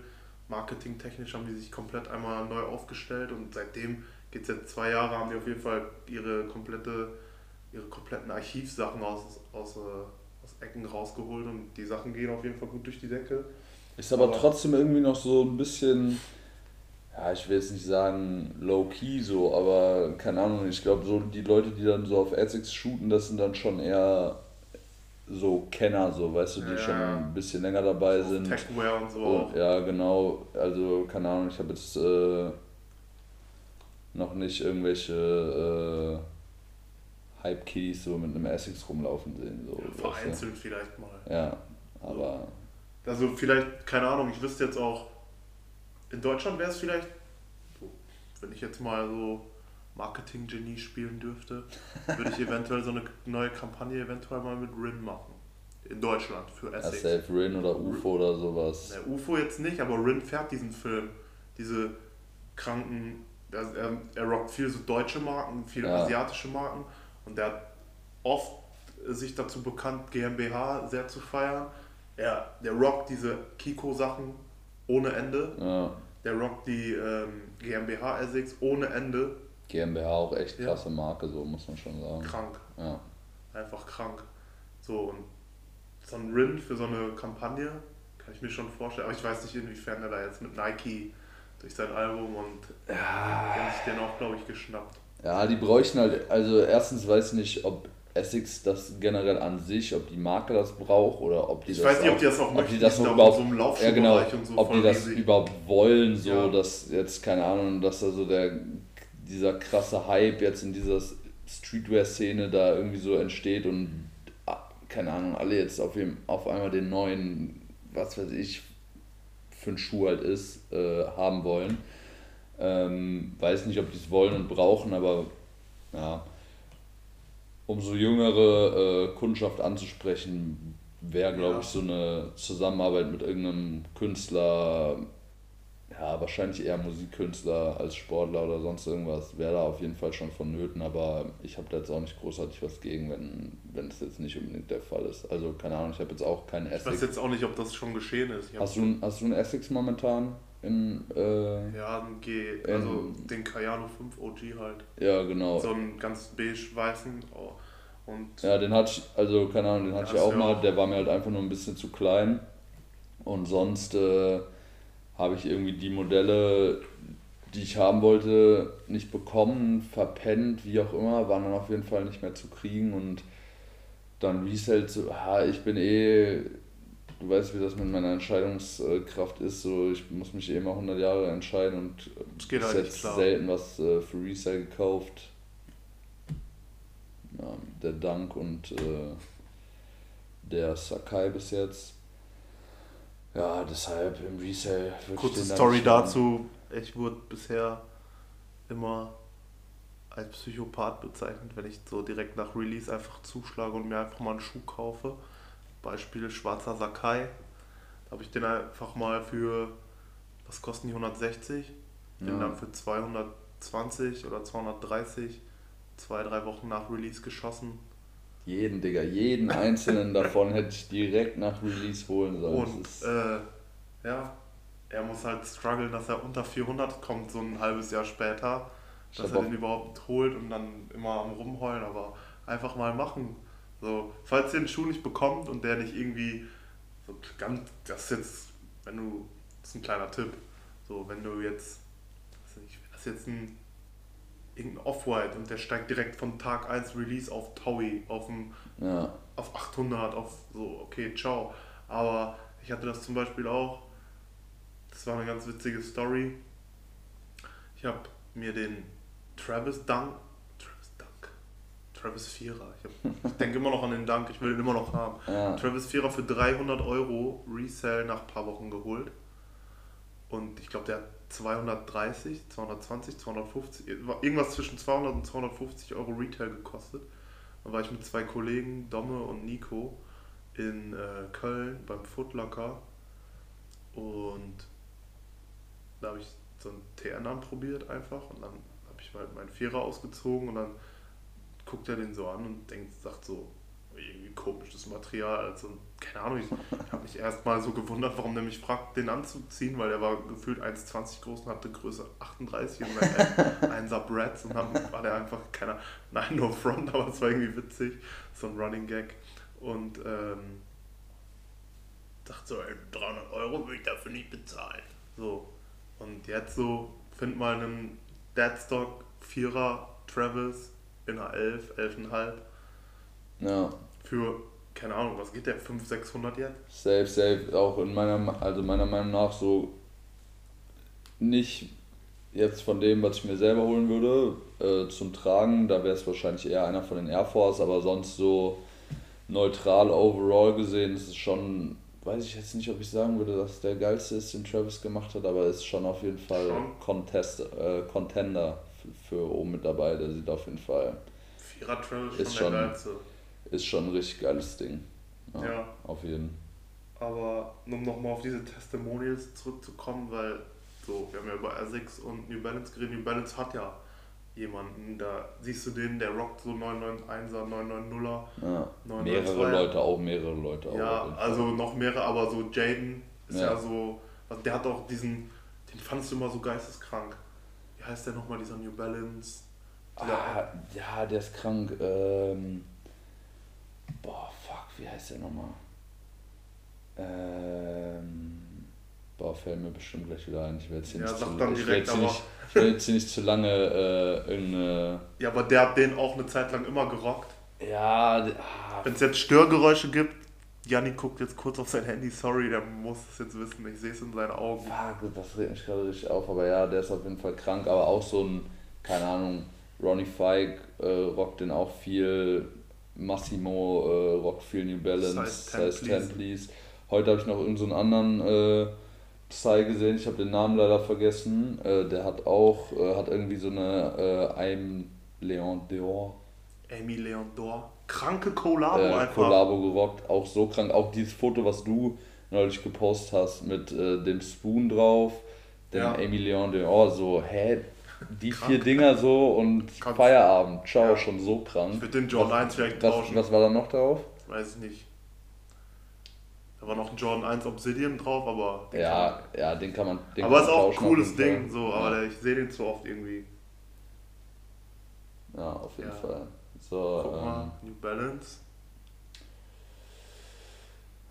[0.49, 5.17] Marketingtechnisch haben die sich komplett einmal neu aufgestellt und seitdem geht es jetzt zwei Jahre,
[5.17, 7.09] haben die auf jeden Fall ihre komplette,
[7.71, 12.57] ihre kompletten Archivsachen aus, aus, äh, aus Ecken rausgeholt und die Sachen gehen auf jeden
[12.57, 13.45] Fall gut durch die Decke.
[13.97, 16.19] Ist aber, aber trotzdem irgendwie noch so ein bisschen,
[17.13, 21.41] ja, ich will jetzt nicht sagen low-key so, aber keine Ahnung, ich glaube, so die
[21.41, 24.39] Leute, die dann so auf Essex shooten, das sind dann schon eher
[25.29, 28.47] so Kenner, so, weißt du, die ja, schon ein bisschen länger dabei sind.
[28.47, 29.23] Techwear und so.
[29.23, 32.49] Und, ja, genau, also keine Ahnung, ich habe jetzt äh,
[34.13, 36.21] noch nicht irgendwelche
[37.41, 39.67] äh, Hype-Keys so mit einem Essex rumlaufen sehen.
[39.69, 40.69] So, ja, vereinzelt weißt du?
[40.69, 41.09] vielleicht mal.
[41.29, 41.57] Ja,
[42.01, 42.47] aber
[43.07, 45.05] also vielleicht, keine Ahnung, ich wüsste jetzt auch,
[46.11, 47.07] in Deutschland wäre es vielleicht,
[48.41, 49.45] wenn ich jetzt mal so
[49.97, 51.63] Marketing-Genie spielen dürfte,
[52.05, 55.33] würde ich eventuell so eine neue Kampagne eventuell mal mit Rin machen.
[55.85, 57.03] In Deutschland für Essex.
[57.03, 58.93] Ja, safe Rin oder UFO oder sowas.
[58.93, 61.09] Ja, UFO jetzt nicht, aber Rin fährt diesen Film.
[61.57, 61.91] Diese
[62.55, 66.03] kranken, er, er, er rockt viel so deutsche Marken, viele ja.
[66.03, 66.83] asiatische Marken
[67.25, 67.61] und der hat
[68.23, 68.51] oft
[69.07, 71.67] sich dazu bekannt, GmbH sehr zu feiern
[72.17, 74.33] er, der rockt diese Kiko-Sachen
[74.87, 75.55] ohne Ende.
[75.59, 75.91] Ja.
[76.23, 79.37] Der rockt die ähm, GmbH R6 ohne Ende.
[79.67, 80.95] GmbH auch echt krasse ja.
[80.95, 82.23] Marke, so muss man schon sagen.
[82.23, 82.59] Krank.
[82.77, 82.99] Ja.
[83.53, 84.23] Einfach krank.
[84.81, 85.23] So, und
[86.05, 87.69] so ein Rin für so eine Kampagne
[88.17, 89.07] kann ich mir schon vorstellen.
[89.07, 91.13] Aber ich weiß nicht, inwiefern er da jetzt mit Nike
[91.59, 92.93] durch sein Album und ja.
[92.93, 94.97] die haben sich den auch, glaube ich, geschnappt.
[95.23, 99.95] Ja, die bräuchten halt, also erstens weiß ich nicht, ob Essex das generell an sich,
[99.95, 101.87] ob die Marke das braucht oder ob die ich das.
[101.87, 104.73] weiß nicht, ob die das auch ob die das überhaupt, so ja, genau, so ob
[104.73, 105.19] die das riesig.
[105.19, 106.47] überhaupt wollen, so ja.
[106.47, 108.59] dass jetzt, keine Ahnung, dass da so der,
[109.27, 111.01] dieser krasse Hype jetzt in dieser
[111.47, 114.09] Streetwear-Szene da irgendwie so entsteht und
[114.45, 117.61] ah, keine Ahnung, alle jetzt auf, dem, auf einmal den neuen,
[117.93, 118.61] was weiß ich,
[119.51, 121.77] für einen Schuh halt ist, äh, haben wollen.
[122.59, 125.25] Ähm, weiß nicht, ob die es wollen und brauchen, aber
[125.93, 126.23] ja
[127.67, 131.59] um so jüngere äh, Kundschaft anzusprechen, wäre, glaube ja.
[131.59, 134.97] ich, so eine Zusammenarbeit mit irgendeinem Künstler,
[135.99, 140.31] ja, wahrscheinlich eher Musikkünstler als Sportler oder sonst irgendwas, wäre da auf jeden Fall schon
[140.31, 144.19] vonnöten, aber ich habe da jetzt auch nicht großartig was gegen, wenn, wenn das jetzt
[144.19, 145.29] nicht unbedingt der Fall ist.
[145.31, 146.85] Also, keine Ahnung, ich habe jetzt auch keinen Essex.
[146.85, 148.51] Ich weiß jetzt auch nicht, ob das schon geschehen ist.
[148.59, 150.35] Hast du, hast du einen Essex momentan?
[150.61, 154.83] In, äh, ja, ein G, also in, den Cayano 5 OG halt.
[154.99, 155.59] Ja, genau.
[155.59, 157.23] So einen ganz beige-weißen.
[157.33, 157.51] Oh.
[158.07, 160.61] Und ja, den hatte ich, also keine Ahnung, den hatte ich auch mal, auch.
[160.61, 162.39] der war mir halt einfach nur ein bisschen zu klein.
[163.23, 164.39] Und sonst äh,
[165.17, 166.81] habe ich irgendwie die Modelle,
[167.53, 172.05] die ich haben wollte, nicht bekommen, verpennt, wie auch immer, waren dann auf jeden Fall
[172.05, 173.23] nicht mehr zu kriegen und
[174.19, 176.41] dann wie es halt so, ah, ich bin eh
[177.19, 179.61] du weißt, wie das mit meiner Entscheidungskraft ist.
[179.61, 183.47] So, ich muss mich eh immer 100 Jahre entscheiden und Es geht halt jetzt selten
[183.47, 185.29] was äh, für Resale gekauft.
[187.39, 189.15] Ja, der Dank und äh,
[190.43, 191.93] der Sakai bis jetzt.
[193.37, 196.49] Ja, deshalb im Resale würde ich Kurze den da Story dazu.
[196.71, 197.81] Ich wurde bisher
[198.67, 199.13] immer
[200.09, 204.31] als Psychopath bezeichnet, wenn ich so direkt nach Release einfach zuschlage und mir einfach mal
[204.31, 205.13] einen Schuh kaufe.
[205.83, 207.29] Beispiel schwarzer Sakai.
[208.05, 209.69] Da habe ich den einfach mal für,
[210.47, 211.71] was kosten die 160?
[212.19, 212.39] Den Ja.
[212.39, 215.39] dann für 220 oder 230
[215.97, 217.77] zwei, drei Wochen nach Release geschossen.
[218.47, 222.55] Jeden, Digga, jeden einzelnen davon hätte ich direkt nach Release holen sollen.
[222.55, 223.39] Und Das äh,
[224.05, 224.37] ja,
[224.87, 228.71] er muss halt strugglen, dass er unter 400 kommt, so ein halbes Jahr später,
[229.11, 233.35] Ich dass er den überhaupt holt und dann immer am Rumheulen, aber einfach mal machen.
[233.81, 236.45] So, falls ihr den Schuh nicht bekommt und der nicht irgendwie
[237.05, 238.47] so ganz, das ist jetzt,
[238.85, 239.27] wenn du,
[239.61, 240.31] das ist ein kleiner Tipp,
[240.87, 241.81] so, wenn du jetzt,
[242.45, 243.57] weiß nicht, das ist jetzt ein
[244.57, 249.13] irgendein Off-White und der steigt direkt von Tag 1 Release auf Taui, auf dem ja,
[249.35, 251.53] auf 800, auf so, okay, ciao.
[251.87, 253.83] Aber ich hatte das zum Beispiel auch,
[254.89, 256.35] das war eine ganz witzige Story.
[257.75, 257.99] Ich habe
[258.33, 258.83] mir den
[259.35, 260.15] Travis Dunk,
[260.57, 261.29] Travis Dunk,
[261.93, 264.91] Travis Vierer, ich, ich denke immer noch an den Dunk, ich will den immer noch
[264.93, 265.19] haben.
[265.27, 265.55] ja.
[265.55, 269.11] Travis Vierer für 300 Euro Resell nach ein paar Wochen geholt.
[270.29, 276.49] Und ich glaube, der hat 230, 220, 250, irgendwas zwischen 200 und 250 Euro Retail
[276.49, 277.01] gekostet.
[277.63, 279.97] Da war ich mit zwei Kollegen, Domme und Nico,
[280.55, 282.81] in äh, Köln beim Footlocker.
[283.93, 284.55] Und
[286.01, 286.27] da habe ich
[286.59, 288.29] so einen TN anprobiert einfach.
[288.29, 290.71] Und dann habe ich mal meinen Vierer ausgezogen und dann
[291.65, 293.47] guckt er den so an und denkt, sagt so,
[294.01, 295.45] irgendwie komisches Material.
[295.45, 299.09] Also, keine Ahnung, ich habe mich erst mal so gewundert, warum der mich fragt, den
[299.09, 304.45] anzuziehen, weil er war gefühlt 1,20 groß und hatte Größe 38 und ein 1er Brads
[304.45, 305.79] und dann war der einfach keiner,
[306.11, 307.93] nein, no front, aber es war irgendwie witzig,
[308.33, 309.15] so ein Running Gag.
[309.59, 310.61] Und ähm,
[312.25, 314.83] dachte so, ey, 300 Euro will ich dafür nicht bezahlen.
[315.17, 315.49] So,
[315.99, 317.97] und jetzt so, find mal einen
[318.35, 320.71] Deadstock 4er Travis
[321.07, 322.33] in einer 11, 11,5
[323.39, 323.69] ja.
[324.07, 324.35] Für,
[324.73, 326.53] keine Ahnung, was geht der, 500, 600 jetzt?
[326.69, 327.41] Safe, safe.
[327.53, 329.73] Auch in meiner, also meiner Meinung nach so
[331.19, 331.69] nicht
[332.33, 335.67] jetzt von dem, was ich mir selber holen würde, äh, zum Tragen.
[335.67, 338.59] Da wäre es wahrscheinlich eher einer von den Air Force, aber sonst so
[339.27, 343.59] neutral overall gesehen ist es schon, weiß ich jetzt nicht, ob ich sagen würde, dass
[343.59, 346.79] der geilste ist, den Travis gemacht hat, aber ist schon auf jeden Fall Schon.
[346.79, 349.95] Contest, äh, Contender für, für oben mit dabei.
[349.95, 350.95] Der sieht auf jeden Fall,
[351.37, 352.91] Vierer Travis Ist schon der geilste.
[353.51, 354.83] Ist schon ein richtig geiles Ding.
[355.33, 355.67] Ja, Ja.
[355.83, 356.37] Auf jeden
[356.99, 360.39] Aber um nochmal auf diese Testimonials zurückzukommen, weil
[360.85, 362.93] so, wir haben ja über Essex und New Balance geredet.
[362.97, 363.73] New Balance hat ja
[364.35, 368.23] jemanden, da siehst du den, der rockt so 991er, 990er.
[368.41, 368.69] Ja.
[368.87, 369.03] 992er.
[369.03, 370.77] Mehrere Leute auch, mehrere Leute auch.
[370.77, 371.13] Ja, Fall.
[371.17, 373.57] also noch mehrere, aber so Jaden ist ja, Ja.
[373.57, 375.29] so, also der hat auch diesen,
[375.71, 377.15] den fandest du immer so geisteskrank.
[377.77, 379.43] Wie heißt der nochmal, dieser New Balance?
[380.01, 381.73] Dieser, Ah, ja, der ist krank.
[381.79, 382.63] Ähm,
[384.01, 385.49] boah, fuck, wie heißt der nochmal?
[386.97, 388.65] Ähm,
[389.17, 390.57] boah, fällt mir bestimmt gleich wieder ein.
[390.57, 392.95] Ich werde jetzt hier Ja, nicht, zu, ich direkt, jetzt nicht, ich werd jetzt hier
[392.95, 394.99] nicht zu lange äh, irgendeine.
[395.19, 397.33] ja, aber der hat den auch eine Zeit lang immer gerockt.
[397.59, 400.13] Ja, ah, Wenn es jetzt Störgeräusche gibt,
[400.67, 403.91] Janni guckt jetzt kurz auf sein Handy, sorry, der muss es jetzt wissen, ich sehe
[403.91, 404.65] es in seinen Augen.
[404.65, 406.29] fuck, das regt mich gerade richtig auf.
[406.29, 407.67] Aber ja, der ist auf jeden Fall krank.
[407.67, 408.45] Aber auch so ein,
[408.83, 409.43] keine Ahnung,
[409.81, 412.47] Ronnie Fike äh, rockt den auch viel.
[412.97, 416.49] Massimo äh, rockt viel New Balance, Size 10, Size 10, please.
[416.89, 418.67] Heute habe ich noch irgendeinen so anderen äh,
[419.29, 421.59] Psy gesehen, ich habe den Namen leider vergessen.
[421.63, 424.85] Äh, der hat auch, äh, hat irgendwie so eine äh, I'm
[425.19, 426.15] Leon Dior
[426.69, 429.15] Amy Leon Dor, kranke Collabo äh, einfach.
[429.15, 430.71] Collabo gerockt, auch so krank.
[430.71, 431.97] Auch dieses Foto, was du
[432.29, 435.13] neulich gepostet hast mit äh, dem Spoon drauf,
[435.71, 435.95] dem Ja.
[435.95, 437.61] Amy Leon Dior, so, hä,
[438.21, 438.51] die Krank.
[438.51, 439.97] vier Dinger so und Krank.
[439.97, 440.97] Feierabend, ciao, Ja.
[440.97, 441.73] schon so Ich krank.
[441.81, 443.15] würde den Jordan 1 vielleicht Was, tauschen.
[443.15, 444.01] was war da noch drauf?
[444.27, 444.85] Weiß ich nicht.
[446.59, 448.67] Da war noch ein Jordan 1 Obsidian drauf, aber.
[448.77, 449.99] Ja, ja, den kann man.
[450.15, 451.15] Den aber kann ist man auch ein cooles.
[451.15, 453.25] Ding, so, aber der, ich sehe den zu oft irgendwie.
[455.35, 455.95] Ja, auf jeden Ja.
[455.95, 456.27] Fall.
[456.59, 458.37] So, Guck ähm, mal, New Balance.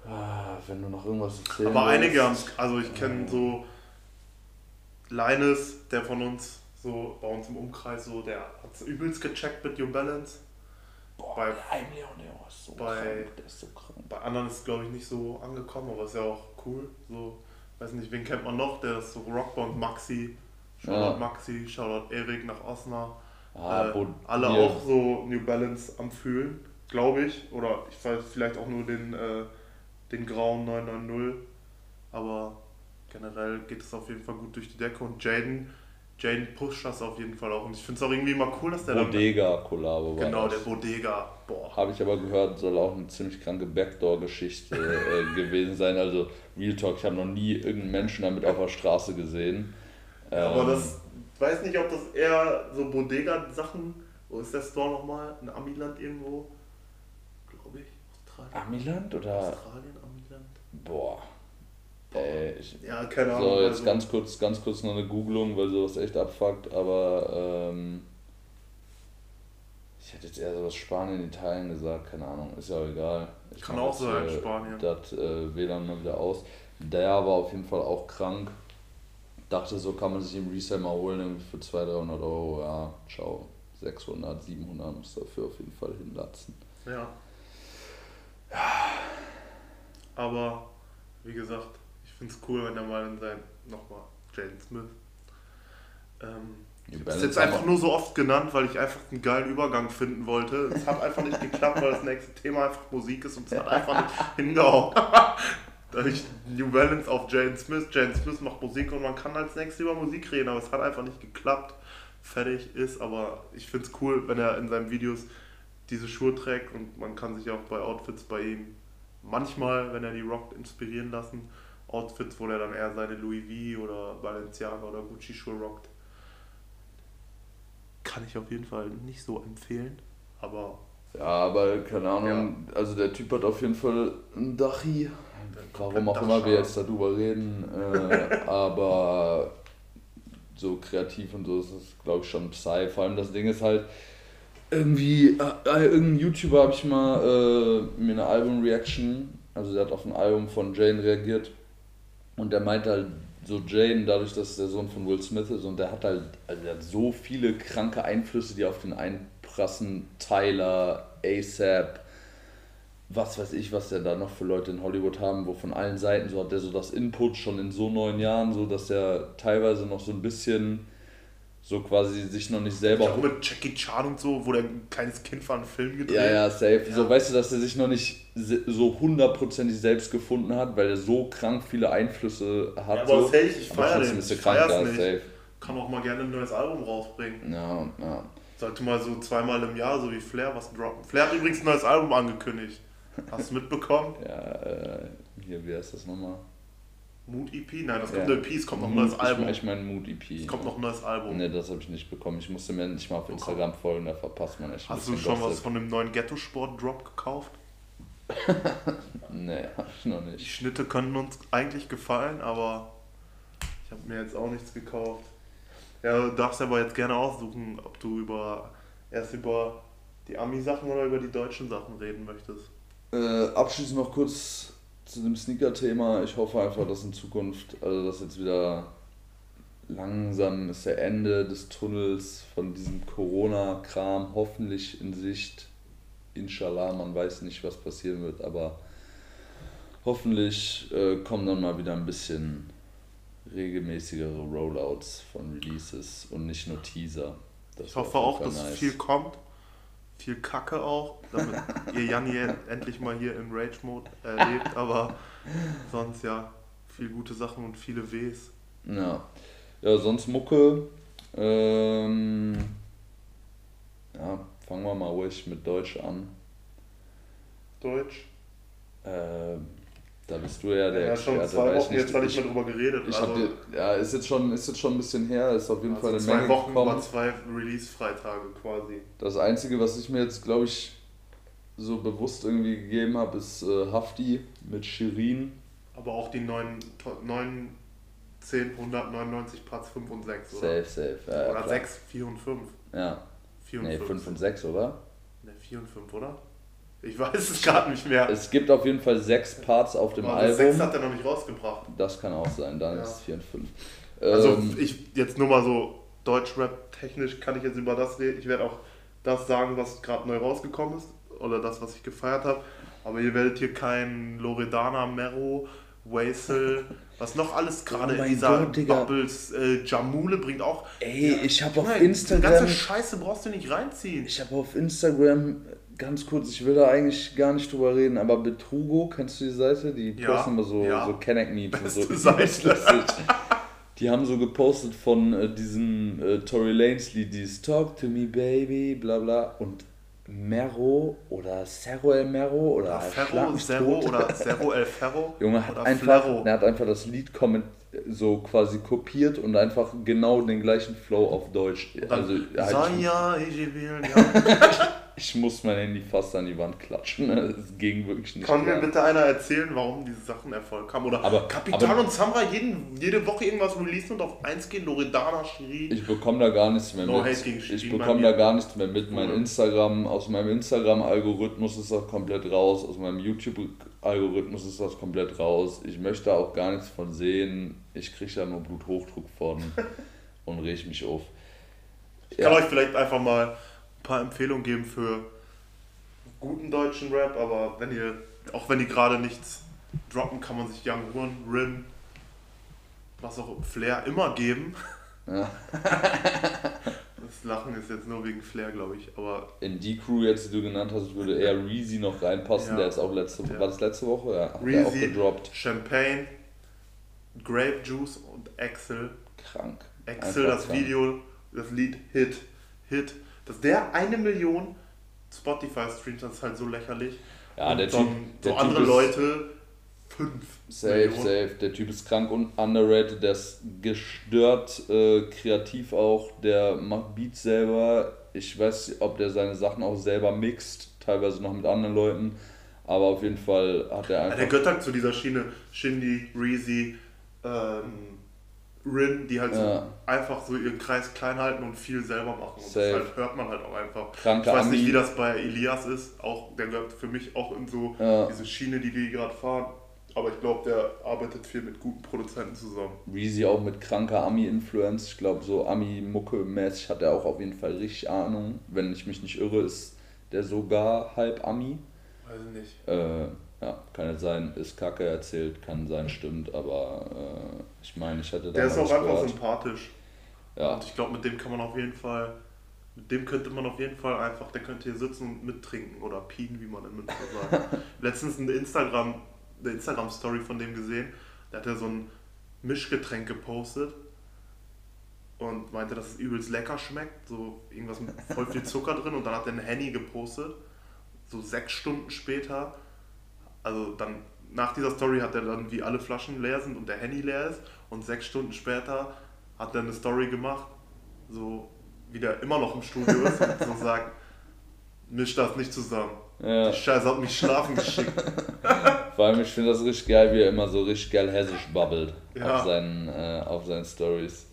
[0.07, 3.65] ah, wenn du noch irgendwas erzählen Aber einige haben also ich kenne so
[5.11, 9.79] Linus, der von uns so bei uns im Umkreis so, der hat übelst gecheckt mit
[9.79, 10.39] New Balance.
[11.19, 14.09] Boah, bei, Euro ist so bei- krank, der ist so krank.
[14.09, 16.89] bei anderen ist es glaube ich nicht so angekommen, aber ist ja auch cool.
[17.09, 17.39] So,
[17.79, 18.81] weiß nicht, wen kennt man noch?
[18.81, 20.37] Der ist so Rockband Maxi.
[20.79, 21.17] Shoutout Ja.
[21.17, 23.17] Maxi, Shoutout Erik nach Osnabrück.
[23.55, 27.51] Ah, äh, alle wir- auch so New Balance am Fühlen, glaube ich.
[27.51, 29.45] Oder ich weiß vielleicht auch nur den, äh,
[30.13, 31.37] den grauen 990.
[32.13, 32.59] Aber
[33.11, 35.03] generell geht es auf jeden Fall gut durch die Decke.
[35.03, 35.73] Und Jaden,
[36.19, 37.67] Jaden pusht das auf jeden Fall auch.
[37.67, 40.25] Und ich finde es auch irgendwie immer cool, dass der Bodega-Kollabo war.
[40.25, 40.63] Genau, das.
[40.63, 41.31] der Bodega.
[41.47, 41.77] Boah.
[41.77, 45.97] Habe ich aber gehört, soll auch eine ziemlich kranke Backdoor-Geschichte äh, gewesen sein.
[45.97, 49.75] Also Real Talk, ich habe noch nie irgendeinen Menschen damit auf der Straße gesehen.
[50.31, 51.01] Ja, aber Ähm, das,
[51.35, 53.95] ich weiß nicht, ob das eher so Bodega-Sachen,
[54.31, 55.37] wo ist der Store nochmal?
[55.43, 56.49] In Amiland irgendwo?
[57.49, 57.87] Glaube ich.
[58.27, 58.67] Australien.
[58.67, 59.37] Amiland oder?
[59.39, 60.47] Australien, Amiland.
[60.73, 61.23] Boah.
[62.59, 63.49] Ich, Ja, keine Ahnung.
[63.49, 67.71] so, jetzt also- ganz kurz, ganz kurz noch eine Googlung, weil sowas echt abfuckt, aber
[67.71, 68.03] ähm,
[70.01, 73.29] ich hätte jetzt eher sowas Spanien, Italien gesagt, keine Ahnung, ist ja auch egal.
[73.55, 74.79] Ich Kann auch sein, hier Spanien.
[74.79, 76.45] Das äh, WLAN mal wieder aus.
[76.79, 78.51] Der war auf jeden Fall auch krank.
[79.49, 82.61] Dachte, so kann man sich im Resale mal holen, irgendwie für 200, 300 Euro.
[82.63, 83.47] Ja, ciao.
[83.81, 86.55] 600, 700 muss dafür auf jeden Fall hinlatzen.
[86.85, 87.09] Ja.
[90.15, 90.67] Aber,
[91.25, 91.79] wie gesagt,
[92.19, 94.03] finde es cool, wenn er mal in sein, nochmal,
[94.35, 94.91] Jaden Smith.
[96.23, 99.51] Ähm, ich habe es jetzt einfach nur so oft genannt, weil ich einfach einen geilen
[99.51, 100.71] Übergang finden wollte.
[100.73, 103.67] Es hat einfach nicht geklappt, weil das nächste Thema einfach Musik ist und es hat
[103.67, 104.95] einfach nicht hingehauen.
[105.93, 107.87] Da ich New Balance auf Jaden Smith.
[107.93, 110.81] Jaden Smith macht Musik und man kann als nächstes über Musik reden, aber es hat
[110.81, 111.75] einfach nicht geklappt.
[112.23, 115.27] Fertig ist, aber ich finde es cool, wenn er in seinen Videos
[115.89, 118.75] diese Schuhe trägt und man kann sich auch bei Outfits bei ihm
[119.23, 121.49] manchmal, wenn er die rockt, inspirieren lassen.
[121.89, 125.89] Outfits, wo er dann eher seine Louis V oder Balenciaga oder Gucci Schuhe rockt.
[128.03, 129.99] Kann ich auf jeden Fall nicht so empfehlen,
[130.41, 130.79] aber
[131.15, 135.11] Ja, aber keine Ahnung, also der Typ hat auf jeden Fall ein Dachi.
[135.79, 139.53] Warum auch immer wir jetzt darüber reden, äh, aber
[140.55, 142.89] so kreativ und so ist es, glaube ich, schon Psy.
[142.89, 143.85] Vor allem das Ding ist halt,
[144.71, 149.93] irgendwie, äh, äh, irgendein YouTuber habe ich mal äh, mir eine Album-Reaction, also der hat
[149.93, 151.51] auf ein Album von Jane reagiert
[152.37, 153.07] und der meinte halt,
[153.45, 156.63] so Jane, dadurch, dass der Sohn von Will Smith ist und der hat halt, also
[156.63, 160.09] der hat so viele kranke Einflüsse, die auf den einprassen.
[160.19, 162.01] Tyler, ASAP,
[163.09, 165.97] was weiß ich, was der da noch für Leute in Hollywood haben, wo von allen
[165.97, 169.37] Seiten so hat der so das Input schon in so neun Jahren, so dass er
[169.37, 170.81] teilweise noch so ein bisschen
[171.69, 174.87] so quasi sich noch nicht selber auch mit Jackie Chan und so, wo der ein
[174.89, 176.15] kleines Kind war, einen Film gedreht.
[176.15, 176.85] ja, ja, safe.
[176.89, 176.95] Ja.
[176.95, 180.97] So, weißt du, dass er sich noch nicht so hundertprozentig selbst gefunden hat, weil er
[180.97, 182.99] so krank viele Einflüsse hat.
[182.99, 183.25] Ja, aber so.
[183.25, 184.37] safe, ich Aber feier trotzdem den.
[184.37, 184.91] Ich krank, ja, nicht.
[184.95, 185.23] safe.
[185.59, 187.53] Kann auch mal gerne ein neues Album rausbringen.
[187.53, 188.25] Ja, ja.
[188.59, 191.03] Sollte mal so zweimal im Jahr, so wie Flair, was droppen.
[191.03, 192.81] Flair hat übrigens ein neues Album angekündigt.
[193.29, 194.15] Hast du mitbekommen?
[194.25, 195.09] Ja, äh,
[195.45, 196.37] hier, wie heißt das nochmal?
[197.27, 197.73] Mood EP?
[197.85, 198.19] Nein, das Ja.
[198.19, 199.49] kommt eine EP, es kommt noch ein neues Album.
[199.49, 200.31] Ich, meine Mood EP.
[200.31, 201.37] Es kommt noch ein neues Album.
[201.37, 202.39] Ne, das habe ich nicht bekommen.
[202.39, 205.33] Ich musste mir nicht mal auf Instagram folgen, da verpasst man echt Hast du schon
[205.35, 205.63] was Gossip.
[205.65, 207.51] von dem neuen Ghetto-Sport-Drop gekauft?
[209.31, 210.51] Nee, hab ich noch Die nicht.
[210.51, 212.91] Schnitte können uns eigentlich gefallen, aber
[213.85, 215.25] ich habe mir jetzt auch nichts gekauft.
[216.03, 218.71] Ja, du darfst aber jetzt gerne aussuchen, ob du über
[219.11, 219.83] erst über
[220.29, 222.71] die Ami-Sachen oder über die deutschen Sachen reden möchtest.
[223.13, 224.73] Äh, abschließend noch kurz
[225.07, 226.23] zu dem Sneaker-Thema.
[226.25, 228.93] Ich hoffe einfach, dass in Zukunft, also dass jetzt wieder
[229.89, 235.69] langsam ist der Ende des Tunnels von diesem Corona-Kram hoffentlich in Sicht.
[236.35, 238.79] Inshallah, man weiß nicht, was passieren wird, aber
[240.05, 242.69] hoffentlich äh, kommen dann mal wieder ein bisschen
[243.55, 247.37] regelmäßigere Rollouts von Releases und nicht nur Teaser.
[247.77, 249.39] Das Ich hoffe auch, dass Fall viel kommt.
[250.19, 251.55] Viel Kacke auch, damit
[251.95, 252.37] ihr Janni
[252.69, 254.71] endlich mal hier in Rage-Mode erlebt.
[254.77, 255.15] Aber
[255.93, 256.53] sonst ja,
[256.89, 258.51] viel gute Sachen und viele Ws.
[258.85, 259.25] Ja,
[259.83, 260.89] ja sonst Mucke.
[261.35, 262.57] Ähm,
[264.15, 266.29] ja, fangen wir mal ruhig mit Deutsch an.
[267.81, 268.27] Deutsch.
[269.05, 269.67] Ähm,
[270.27, 272.65] da bist du ja der Ja, schon Experte, zwei Wochen jetzt, weil ich mal drüber
[272.65, 275.71] geredet ich also, dir, ja, ist jetzt schon, ist jetzt schon ein bisschen her, ist
[275.71, 277.03] auf jeden also Fall eine zwei Menge Wochen über gekommen.
[277.03, 279.01] zwei Release-Freitage quasi.
[279.19, 280.97] Das Einzige, was ich mir jetzt, glaube ich,
[281.77, 285.53] so bewusst irgendwie gegeben habe, ist äh, Hafti mit Shirin.
[285.95, 286.79] Aber auch die 9,
[287.25, 287.69] 9
[288.41, 290.61] 10, 199 Parts 5 und 6, oder?
[290.61, 291.19] Safe, safe.
[291.27, 291.69] Ja, ja, oder klar.
[291.69, 292.61] 6, 4 und 5.
[292.93, 293.23] Ja,
[293.65, 294.07] 4 und nee, 5.
[294.09, 294.99] 5 und 6, oder?
[295.43, 296.39] Ne, 4 und 5, oder?
[297.09, 298.29] Ich weiß es gerade nicht mehr.
[298.31, 300.87] Es gibt auf jeden Fall sechs Parts auf dem Aber das 6 Album.
[300.87, 301.87] hat er noch nicht rausgebracht.
[301.97, 303.03] Das kann auch sein, dann Ja.
[303.03, 303.69] ist es 4 und 5.
[304.21, 308.39] Also Ähm, ich jetzt nur mal so Deutschrap technisch kann ich jetzt über das reden.
[308.39, 308.79] Ich werde auch
[309.23, 311.09] das sagen, was gerade neu rausgekommen ist
[311.41, 312.61] oder das, was ich gefeiert habe.
[313.05, 315.69] Aber ihr werdet hier kein Loredana, Mero,
[316.05, 316.85] Waisel,
[317.19, 318.87] was noch alles gerade Oh mein dieser Gott.
[318.87, 320.87] Bubbles, äh, Jamule bringt auch.
[321.01, 322.53] Ey, ich habe auf Nein, Die Instagram.
[322.53, 324.25] ganze Scheiße brauchst du nicht reinziehen.
[324.27, 325.57] Ich habe auf Instagram,
[325.99, 329.51] ganz kurz, ich will da eigentlich gar nicht drüber reden, aber Betrugo, kennst du die
[329.51, 329.93] Seite?
[329.93, 331.07] Die Ja, posten immer so, ja.
[331.07, 332.15] so Kenneck-Memes und so.
[332.17, 332.77] Seite.
[333.99, 338.27] Die haben so gepostet von äh, diesem äh, Tory Lanez Lied, dieses Talk to me
[338.27, 339.55] baby, bla bla.
[339.59, 339.85] Und
[340.29, 344.09] Mero oder Cerro El Mero oder Schlag Ferro, tot.
[344.09, 345.35] oder Zero El Ferro.
[345.41, 347.65] Junge hat oder einfach, er hat einfach das Lied komment
[348.09, 351.95] so quasi kopiert und einfach genau den gleichen Flow auf Deutsch.
[352.09, 354.69] Also halt, Sonja, ich will, ja.
[355.17, 357.29] ich muss mein Handy fast an die Wand klatschen.
[357.29, 357.55] ne?
[357.59, 358.47] Es ging wirklich nicht.
[358.47, 358.81] Kann mir klar.
[358.83, 361.07] bitte einer erzählen, warum diese Sachen Erfolg haben?
[361.07, 364.85] Oder Aber- Kapital aber- und Samra jeden, jede Woche irgendwas releasen und auf 1 gehen,
[364.85, 365.89] Loredana, Shiri.
[365.93, 367.47] Ich bekomme da gar nichts mehr No mit.
[367.47, 368.37] Ich bekomme da mir.
[368.37, 369.11] gar nichts mehr mit.
[369.11, 369.31] Mein.
[369.31, 372.85] Instagram, aus meinem Instagram-Algorithmus ist das komplett raus.
[372.87, 373.19] Aus meinem
[374.15, 375.81] YouTube-Algorithmus ist das komplett raus.
[375.85, 377.83] Ich möchte auch gar nichts von sehen.
[377.95, 379.63] Ich kriege da nur Bluthochdruck von
[380.45, 381.23] und reg mich auf.
[382.31, 385.21] Ich kann euch vielleicht einfach mal ein paar Empfehlungen geben für
[386.41, 388.15] guten deutschen Rap, aber wenn ihr,
[388.53, 389.63] auch wenn die gerade nichts
[390.13, 391.85] droppen, kann man sich Young Horn, Rin,
[393.21, 394.75] was auch Flair immer geben.
[395.27, 395.51] Ja.
[397.47, 400.57] Das Lachen ist jetzt nur wegen Flair, glaube ich, aber In die Crew jetzt, die
[400.57, 402.71] du genannt hast, würde eher Reezy noch reinpassen.
[402.71, 402.79] Ja.
[402.79, 403.61] Der ist auch letzte Ja.
[403.61, 404.35] War das letzte Woche?
[404.35, 405.51] Ja, hat der auch Reezy, gedroppt.
[405.53, 406.27] Champagne,
[407.45, 409.11] Grape Juice und Axel.
[409.37, 409.85] Krank.
[410.07, 410.81] Axel, das krank.
[410.81, 411.21] Video,
[411.53, 412.37] das Lied Hit.
[412.89, 413.15] Hit.
[413.45, 414.75] Dass der eine Million
[415.33, 417.17] Spotify-Streams hat, ist halt so lächerlich.
[417.57, 419.51] Ja, der Und dann Typ, so der andere typ ist, Leute
[420.09, 420.45] fünf.
[420.69, 421.17] Safe, Millionen.
[421.23, 421.51] safe.
[421.61, 423.23] Der Typ ist krank und underrated.
[423.23, 426.31] Der ist gestört, äh, kreativ auch.
[426.43, 428.13] Der macht Beats selber.
[428.33, 432.37] Ich weiß, nicht, ob der seine Sachen auch selber mixt, teilweise noch mit anderen Leuten.
[432.85, 434.39] Aber auf jeden Fall hat er einfach.
[434.39, 435.47] der gehört halt zu dieser Schiene.
[435.73, 436.95] Shindy, Reezy,
[437.45, 438.19] ähm,
[438.85, 439.87] Rin, die halt so Ja.
[440.07, 442.53] einfach so ihren Kreis klein halten und viel selber machen.
[442.55, 442.93] Und das Safe.
[442.95, 444.13] halt hört man halt auch einfach.
[444.13, 444.89] Kranke ich weiß nicht, Ami.
[444.89, 446.21] wie das bei Elias ist.
[446.23, 448.27] Auch, der gehört für mich auch in so Ja.
[448.29, 449.73] diese Schiene, die die gerade fahren.
[450.17, 452.95] Aber ich glaube, der arbeitet viel mit guten Produzenten zusammen.
[453.13, 455.09] Reezy auch mit kranker Ami-Influence.
[455.09, 458.59] Ich glaube, so Ami-Mucke-mäßig hat er auch auf jeden Fall richtig Ahnung.
[458.69, 459.95] Wenn ich mich nicht irre, ist
[460.33, 461.77] der sogar halb Ami.
[462.27, 462.89] Weiß ich nicht.
[462.89, 463.25] Äh,
[463.61, 468.33] ja, kann jetzt sein, ist Kacke erzählt, kann sein, stimmt, aber äh, ich meine, ich
[468.33, 469.29] hätte da Der ist auch einfach gehört.
[469.29, 469.91] sympathisch.
[470.57, 472.33] Ja, Und ich glaube, mit dem kann man auf jeden Fall,
[472.95, 476.23] mit dem könnte man auf jeden Fall einfach, der könnte hier sitzen und mittrinken oder
[476.23, 477.15] pien, wie man in Münster
[477.51, 477.77] sagt.
[478.01, 479.15] Letztens eine Instagram,
[479.61, 481.13] eine Instagram-Story von dem gesehen,
[481.51, 482.11] da hat er so ein
[482.63, 483.95] Mischgetränk gepostet
[485.39, 489.15] und meinte, dass es übelst lecker schmeckt, so irgendwas mit voll viel Zucker drin.
[489.15, 490.55] Und dann hat er einen Henny gepostet,
[491.29, 492.75] so sechs Stunden später,
[493.63, 496.99] also dann nach dieser Story hat er dann, wie alle Flaschen leer sind und der
[496.99, 497.61] Henny leer ist.
[497.91, 499.17] Und sechs Stunden später
[499.59, 500.69] hat er eine Story gemacht,
[501.29, 501.69] so
[502.11, 504.13] wie der immer noch im Studio ist und so sagt,
[505.09, 506.13] misch das nicht zusammen.
[506.43, 506.71] Ja.
[506.71, 508.13] Die Scheiße hat mich schlafen geschickt.
[509.17, 512.13] vor allem ich finde das richtig geil, wie er immer so richtig geil hessisch babbelt
[512.35, 512.57] Ja.
[512.57, 514.47] auf seinen, äh, auf seinen Stories.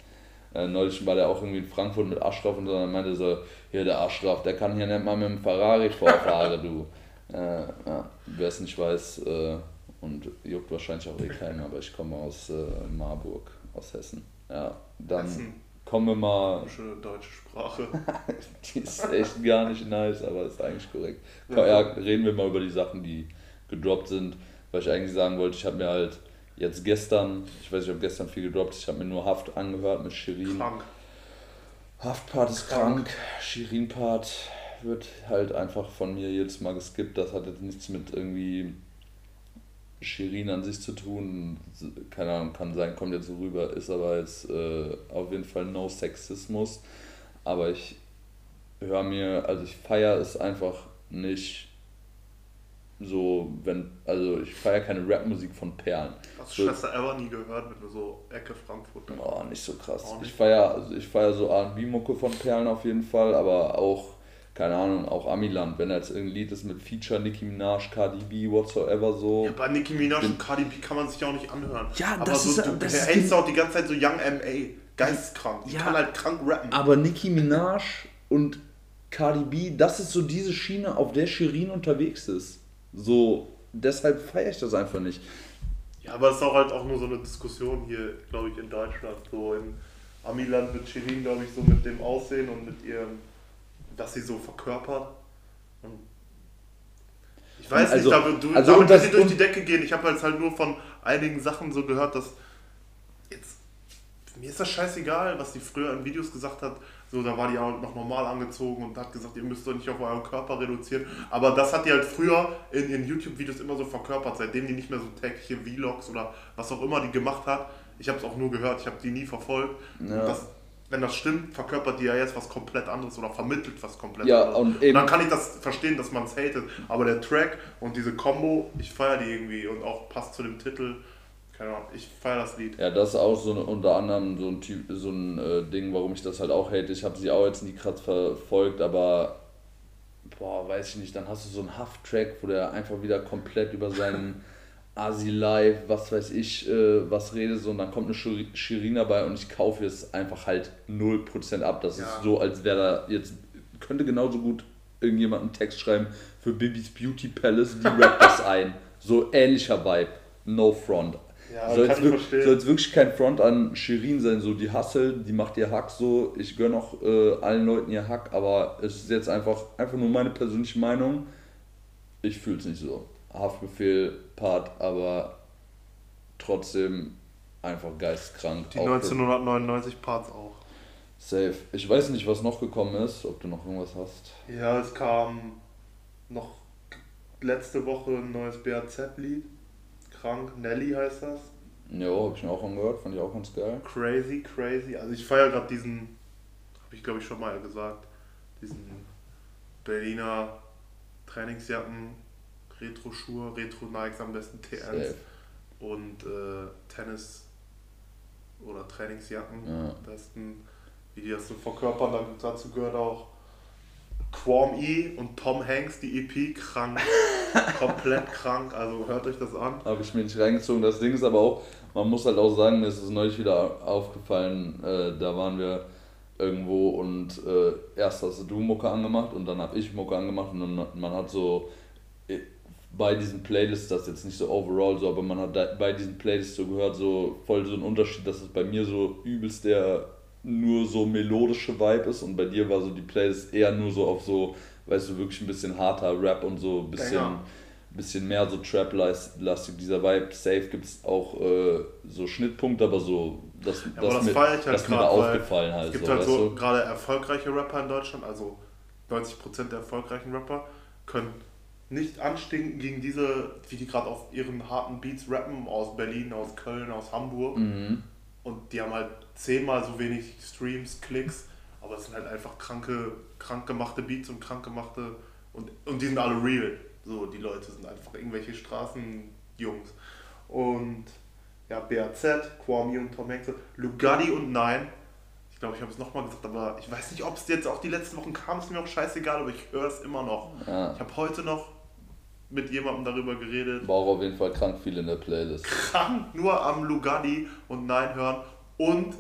[0.54, 3.16] Äh, neulich war der auch irgendwie in Frankfurt mit Aschraf und so, und er meinte
[3.16, 3.38] so,
[3.72, 6.86] hier der Aschraf, der kann hier nicht mal mit dem Ferrari vorfahren, du.
[7.36, 9.56] Äh, ja, wer es nicht weiß, äh,
[10.02, 12.54] und juckt wahrscheinlich auch eh keiner, aber ich komme aus äh,
[12.96, 14.24] Marburg, aus Hessen.
[14.50, 15.54] Ja, dann Hessen.
[15.86, 17.88] Kommen wir mal Schöne deutsche Sprache.
[18.74, 21.24] Die ist echt gar nicht nice, aber ist eigentlich korrekt.
[21.50, 21.66] Ja.
[21.66, 23.28] Ja, reden wir mal über die Sachen, die
[23.70, 24.36] gedroppt sind.
[24.72, 26.20] Weil ich eigentlich sagen wollte, ich habe mir halt
[26.56, 29.56] jetzt gestern, ich weiß nicht, ob gestern viel gedroppt ist, ich habe mir nur Haft
[29.56, 30.58] angehört mit Shirin.
[30.58, 30.84] Krank.
[32.00, 33.06] Haftpart ist Krank.
[33.06, 33.10] krank,
[33.40, 34.50] Shirin-Part
[34.82, 37.18] wird halt einfach von mir jedes Mal geskippt.
[37.18, 38.74] Das hat jetzt nichts mit irgendwie
[40.04, 41.58] Shirin an sich zu tun.
[42.10, 45.66] Keine Ahnung, kann sein, kommt jetzt so rüber, ist aber jetzt äh, auf jeden Fall
[45.66, 46.82] no Sexismus.
[47.44, 47.96] Aber ich
[48.80, 50.76] höre mir, also ich feiere es einfach
[51.10, 51.70] nicht
[53.00, 56.14] so, wenn, also ich feiere keine Rapmusik von Perlen.
[56.40, 59.20] Hast So- du Schwester Ever nie gehört, wenn du so Ecke Frankfurt bist?
[59.20, 60.14] Oh, nicht so krass.
[60.20, 60.28] Nicht.
[60.28, 64.14] Ich feiere also ich feier so R&B-Mucke von Perlen auf jeden Fall, aber auch,
[64.54, 68.24] keine Ahnung, auch Amiland, wenn da jetzt irgendein Lied ist mit Feature, Nicki Minaj, Cardi
[68.30, 69.46] B, whatsoever so.
[69.46, 71.88] Ja, bei Nicki Minaj und Cardi B kann man sich ja auch nicht anhören.
[71.96, 74.20] Ja, aber das so, ist- du das der ist auch die ganze Zeit so Young
[74.20, 74.70] M.A.
[74.96, 75.66] Geisteskrank.
[75.66, 75.80] Die Ja.
[75.82, 76.72] kann halt krank rappen.
[76.72, 77.82] Aber Nicki Minaj
[78.30, 78.60] und
[79.10, 82.60] Cardi B, das ist so diese Schiene, auf der Shirin unterwegs ist.
[82.94, 85.20] So, deshalb feiere ich das einfach nicht.
[86.04, 88.70] Ja, aber es ist auch halt auch nur so eine Diskussion hier, glaube ich, in
[88.70, 89.18] Deutschland.
[89.32, 89.74] So in
[90.24, 93.18] Amiland mit Shirin, glaube ich, so mit dem Aussehen und mit ihrem
[93.98, 95.08] was sie so verkörpert.
[95.82, 96.00] Und
[97.60, 99.84] ich weiß Also- nicht, damit, du, also damit das- sie durch die Decke gehen.
[99.84, 102.32] Ich habe jetzt halt nur von einigen Sachen so gehört, dass
[103.30, 103.58] jetzt
[104.38, 106.78] mir ist das scheißegal, was die früher in Videos gesagt hat.
[107.12, 109.88] So, da war die auch noch normal angezogen und hat gesagt, ihr müsst doch nicht
[109.88, 111.06] auf euren Körper reduzieren.
[111.30, 114.90] Aber das hat die halt früher in ihren YouTube-Videos immer so verkörpert, seitdem die nicht
[114.90, 117.70] mehr so tägliche Vlogs oder was auch immer die gemacht hat.
[118.00, 119.80] Ich habe es auch nur gehört, ich habe die nie verfolgt.
[120.00, 120.26] Ja.
[120.26, 120.48] Das,
[120.94, 124.44] wenn das stimmt, verkörpert die ja jetzt was komplett anderes oder vermittelt was komplett Ja,
[124.44, 124.60] anderes.
[124.60, 126.66] und eben- dann kann ich das verstehen, dass man es hatet.
[126.88, 130.60] Aber der Track und diese Combo, ich feiere die irgendwie und auch passt zu dem
[130.60, 130.98] Titel.
[131.58, 132.78] Keine Ahnung, ich feiere das Lied.
[132.78, 135.92] Ja, das ist auch so eine, unter anderem so ein Typ, so ein äh, Ding,
[135.96, 136.92] warum ich das halt auch hate.
[136.92, 139.38] Ich habe sie auch jetzt nie krass verfolgt, aber
[140.38, 143.74] boah, weiß ich nicht, dann hast du so einen Haft-Track, wo der einfach wieder komplett
[143.74, 144.44] über seinen
[144.96, 148.96] Asi Live, was weiß ich, äh, was redet so und dann kommt eine Shir- Shirin
[148.96, 151.82] dabei und ich kaufe es einfach halt 0% ab.
[151.82, 152.06] Das Ja.
[152.06, 152.78] ist so, als wäre
[153.08, 153.34] da jetzt,
[153.80, 154.64] könnte genauso gut
[155.02, 156.08] irgendjemand einen Text schreiben
[156.40, 158.74] für Bibis Beauty Palace, die rappt das ein.
[159.00, 160.10] So ähnlicher Vibe,
[160.46, 161.18] no front.
[161.54, 164.72] Ja, soll, jetzt ich wirklich, soll jetzt wirklich kein Front an Shirin sein, so die
[164.72, 166.34] Hustle, die macht ihr Hack so.
[166.38, 170.10] Ich gönne auch äh, allen Leuten ihr Hack, aber es ist jetzt einfach, einfach nur
[170.10, 171.28] meine persönliche Meinung.
[172.22, 173.06] Ich fühle es nicht so.
[173.34, 175.38] Haftbefehl, Part, aber
[176.38, 177.16] trotzdem
[177.62, 178.70] einfach geistkrank.
[178.72, 180.54] Die Auch 1999 Parts auch.
[181.18, 181.56] Safe.
[181.72, 184.34] Ich weiß nicht, was noch gekommen ist, ob du noch irgendwas hast.
[184.48, 185.54] Ja, es kam
[186.30, 186.58] noch
[187.42, 189.46] letzte Woche ein neues BAZ-Lied.
[190.12, 191.40] Krank, Nelly heißt das.
[191.90, 193.82] Ja, habe ich mir auch angehört, fand ich auch ganz geil.
[193.86, 194.96] Crazy, crazy.
[194.96, 196.18] Also ich feiere gerade diesen,
[196.86, 198.08] habe ich glaube ich schon mal gesagt,
[198.62, 199.06] diesen
[199.84, 200.58] Berliner
[201.26, 202.16] Trainingsjacken,
[202.88, 205.16] Retro-Schuhe, Retro-Nikes am besten TNs Safe.
[205.80, 207.46] und äh, Tennis-
[208.66, 209.90] oder Trainingsjacken Ja.
[209.90, 210.62] am besten,
[211.16, 212.12] wie die das so verkörpern.
[212.14, 213.28] Dann dazu gehört auch
[214.32, 217.00] Quam E und Tom Hanks, die EP, krank,
[217.80, 218.74] komplett krank.
[218.74, 219.76] Also hört euch das an.
[219.86, 220.82] Habe ich mir nicht reingezogen.
[220.82, 221.62] Das Ding ist aber auch,
[221.94, 225.86] man muss halt auch sagen, mir ist es neulich wieder aufgefallen, äh, da waren wir
[226.40, 230.62] irgendwo und äh, erst hast du Mucke angemacht und dann habe ich Mucke angemacht und
[230.62, 231.70] dann, man hat so
[232.96, 236.18] bei diesen Playlists, das jetzt nicht so overall so, aber man hat da, bei diesen
[236.18, 240.06] Playlists so gehört, so voll so ein Unterschied, dass es bei mir so übelst der
[240.44, 244.06] nur so melodische Vibe ist und bei dir war so die Playlist eher nur so
[244.06, 244.56] auf so,
[244.88, 247.40] weißt du, wirklich ein bisschen harter Rap und so ein bisschen
[247.96, 250.34] bisschen mehr so Trap-lastig, dieser Vibe.
[250.34, 254.66] Safe gibt es auch äh, so Schnittpunkte, aber so, das, aber das mir, feier ich
[254.66, 255.88] halt das mir da aufgefallen halt.
[255.88, 258.58] Es gibt so, halt so gerade erfolgreiche Rapper in Deutschland, also
[259.10, 260.68] 90% der erfolgreichen Rapper
[261.06, 261.34] können
[261.94, 266.56] nicht anstinken gegen diese, wie die gerade auf ihren harten Beats rappen, aus Berlin, aus
[266.56, 267.58] Köln, aus Hamburg.
[267.58, 268.04] Mhm.
[268.44, 271.48] Und die haben halt zehnmal so wenig Streams, Klicks,
[271.82, 275.16] aber es sind halt einfach kranke, krank gemachte Beats und krank gemachte
[275.54, 276.78] und, und die sind alle real.
[277.06, 279.94] So, die Leute sind einfach irgendwelche Straßenjungs.
[280.48, 281.06] Und
[281.70, 282.22] ja, BAZ,
[282.66, 284.88] Kwame und Tom Hanks, Lugatti und Nein.
[285.52, 287.80] Ich glaube, ich habe es nochmal gesagt, aber ich weiß nicht, ob es jetzt auch
[287.80, 290.52] die letzten Wochen kam, ist mir auch scheißegal, aber ich höre es immer noch.
[290.68, 290.94] Ja.
[290.94, 291.73] Ich habe heute noch
[292.50, 293.88] mit jemandem darüber geredet.
[293.88, 295.64] War auf jeden Fall krank viel in der Playlist.
[295.64, 298.38] krank nur am Lugatti und Nein hören.
[298.78, 299.16] Und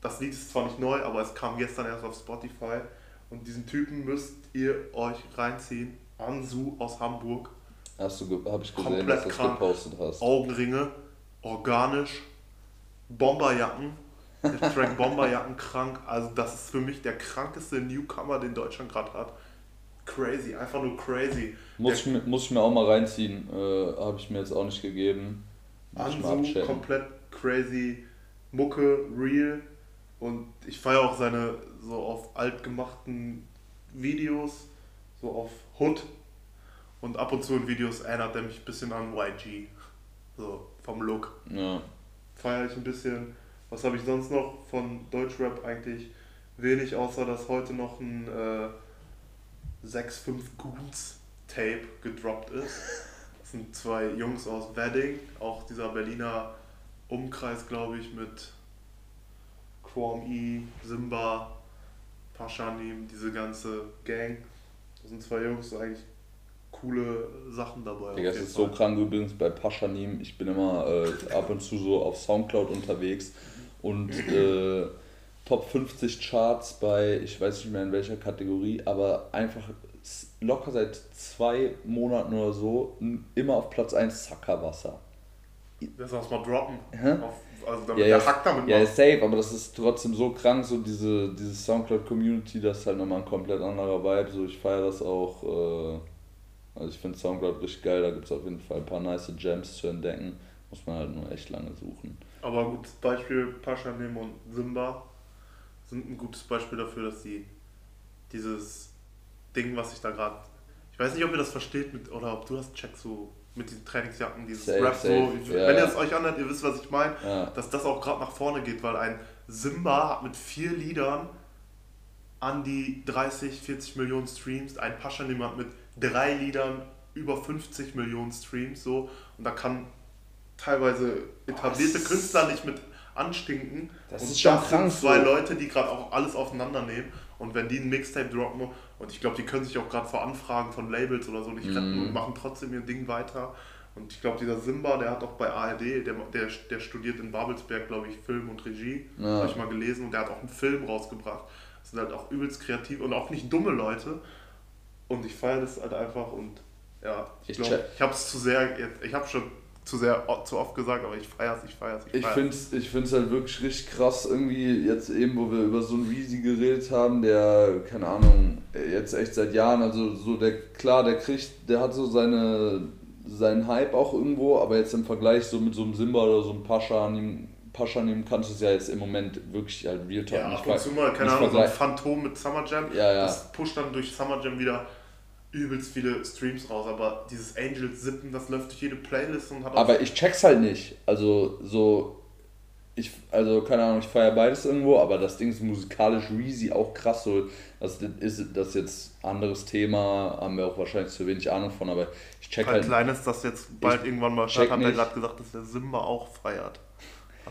[0.00, 2.80] das Lied ist zwar nicht neu, aber es kam gestern erst auf Spotify.
[3.28, 5.96] Und diesen Typen müsst ihr euch reinziehen.
[6.18, 7.50] Ansu aus Hamburg.
[7.98, 9.58] Hast du, hab ich gesehen, Komplett dass du das krank.
[9.58, 10.22] gepostet hast.
[10.22, 10.88] Augenringe,
[11.42, 12.22] organisch,
[13.08, 13.92] Bomberjacken.
[14.42, 16.00] Der Track Bomberjacken krank.
[16.06, 19.32] Also das ist für mich der krankeste Newcomer, den Deutschland gerade hat.
[20.06, 21.54] Crazy, einfach nur crazy.
[21.78, 23.48] Muss ich, mir- muss ich mir auch mal reinziehen.
[23.52, 25.44] Äh, habe ich mir jetzt auch nicht gegeben.
[25.94, 26.66] Abchecken.
[26.66, 28.04] komplett crazy,
[28.52, 29.60] Mucke, real.
[30.18, 33.46] Und ich feiere auch seine so auf alt gemachten
[33.92, 34.68] Videos,
[35.20, 36.02] so auf Hood.
[37.00, 39.66] Und ab und zu in Videos erinnert er mich ein bisschen an YG.
[40.36, 41.32] So vom Look.
[41.50, 41.80] Ja.
[42.34, 43.34] Feiere ich ein bisschen.
[43.70, 46.10] Was habe ich sonst noch von Deutschrap eigentlich?
[46.58, 48.68] Wenig, außer dass heute noch ein äh,
[49.86, 52.80] 6-5 Goons Tape gedroppt ist.
[53.40, 56.54] Das sind zwei Jungs aus Wedding, auch dieser Berliner
[57.08, 58.52] Umkreis, glaube ich, mit
[59.82, 61.56] Quam E, Simba,
[62.34, 64.38] Paschanim, diese ganze Gang.
[65.02, 66.04] Das sind zwei Jungs, eigentlich
[66.70, 68.14] coole Sachen dabei.
[68.14, 70.20] Digga, es ist so krank übrigens bei Paschanim.
[70.20, 73.32] Ich bin immer äh, ab und zu so auf Soundcloud unterwegs
[73.82, 74.86] und äh,
[75.50, 79.62] Top 50 Charts bei, ich weiß nicht mehr in welcher Kategorie, aber einfach
[80.40, 82.96] locker seit zwei Monaten oder so
[83.34, 85.00] immer auf Platz 1 Zackerwasser.
[85.98, 86.78] Lass uns mal droppen.
[86.92, 87.14] Hä?
[87.14, 87.34] Auf
[87.66, 88.94] also damit Ja, der ja, Hack damit ja, macht.
[88.94, 93.18] safe, aber das ist trotzdem so krank, so diese, diese Soundcloud-Community, das ist halt nochmal
[93.18, 94.30] ein komplett anderer Vibe.
[94.30, 95.42] So, ich feiere das auch.
[95.42, 95.98] Äh,
[96.76, 99.32] also ich finde Soundcloud richtig geil, da gibt es auf jeden Fall ein paar nice
[99.36, 100.38] Gems zu entdecken.
[100.70, 102.16] Muss man halt nur echt lange suchen.
[102.40, 105.09] Aber gutes Beispiel, Pascha Nim und Simba
[105.90, 107.46] sind ein gutes Beispiel dafür, dass die
[108.32, 108.90] dieses
[109.54, 110.36] Ding, was ich da gerade.
[110.92, 113.68] Ich weiß nicht, ob ihr das versteht mit, oder ob du das checkst, so mit
[113.68, 115.52] diesen Trainingsjacken, dieses Safe, Rap safe, so.
[115.52, 115.66] ja.
[115.66, 117.46] Wenn ihr es euch anhört, ihr wisst, was ich meine, Ja.
[117.46, 119.18] dass das auch gerade nach vorne geht, weil ein
[119.48, 121.28] Simba hat mit vier Liedern
[122.38, 125.66] an die 30, 40 Millionen Streams, ein Pascha Nim hat mit
[125.98, 126.82] drei Liedern
[127.14, 129.10] über 50 Millionen Streams, so.
[129.36, 129.86] Und da kann
[130.56, 132.80] teilweise etablierte das- Künstler nicht mit
[133.20, 133.90] anstinken.
[134.08, 135.18] Das und ist schon krank sind zwei.
[135.18, 137.12] Leute, die gerade auch alles auseinandernehmen.
[137.38, 138.68] Und wenn die ein Mixtape droppen,
[138.98, 141.68] und ich glaube, die können sich auch gerade vor Anfragen von Labels oder so nicht
[141.68, 142.02] retten Mhm.
[142.08, 143.54] und machen trotzdem ihr Ding weiter.
[143.94, 147.32] Und ich glaube, dieser Simba, der hat auch bei ARD, der, der, der studiert in
[147.32, 149.06] Babelsberg, glaube ich, Film und Regie.
[149.18, 149.26] Ja.
[149.38, 150.06] Habe ich mal gelesen.
[150.06, 151.44] Und der hat auch einen Film rausgebracht.
[151.80, 154.20] Das sind halt auch übelst kreativ und auch nicht dumme Leute.
[155.08, 156.60] Und ich feiere das halt einfach und
[157.02, 157.84] ja, ich Ich glaube, check.
[157.94, 159.42] ich habe es zu sehr, ich habe schon
[159.90, 162.34] zu sehr zu oft gesagt, aber ich feiere es, ich feiere es, Ich feier's.
[162.34, 165.94] finde es ich find's halt wirklich richtig krass, irgendwie jetzt eben, wo wir über so
[165.94, 171.02] einen Reezy geredet haben, der, keine Ahnung, jetzt echt seit Jahren, also so der, klar,
[171.02, 172.88] der kriegt, der hat so seine,
[173.26, 176.52] seinen Hype auch irgendwo, aber jetzt im Vergleich so mit so einem Simba oder so
[176.52, 180.08] einem Pascha an ihm, Pascha ihm kannst du es ja jetzt im Moment wirklich halt
[180.08, 182.86] Real Talk Ja, ab und zu mal, keine Ahnung, so ein Phantom mit Summer Jam.
[182.94, 183.22] Ja, ja.
[183.26, 184.86] Das pusht dann durch Summer Jam wieder
[185.52, 186.86] übelst viele Streams raus.
[186.86, 190.44] Aber dieses Angels Sippen, das läuft durch jede Playlist und hat auch Aber ich check's
[190.44, 190.96] halt nicht.
[191.06, 192.20] Also so,
[192.94, 196.94] ich, also keine Ahnung, ich feiere beides irgendwo, aber das Ding ist musikalisch Reezy auch
[196.94, 197.24] krass.
[197.24, 197.48] So,
[197.80, 202.08] das ist das jetzt anderes Thema, haben wir auch wahrscheinlich zu wenig Ahnung von, aber
[202.40, 202.84] ich check Ein halt.
[202.84, 204.96] kleines, das jetzt bald irgendwann mal statt, hat er nicht.
[204.96, 206.80] gerade gesagt, dass der Simba auch feiert.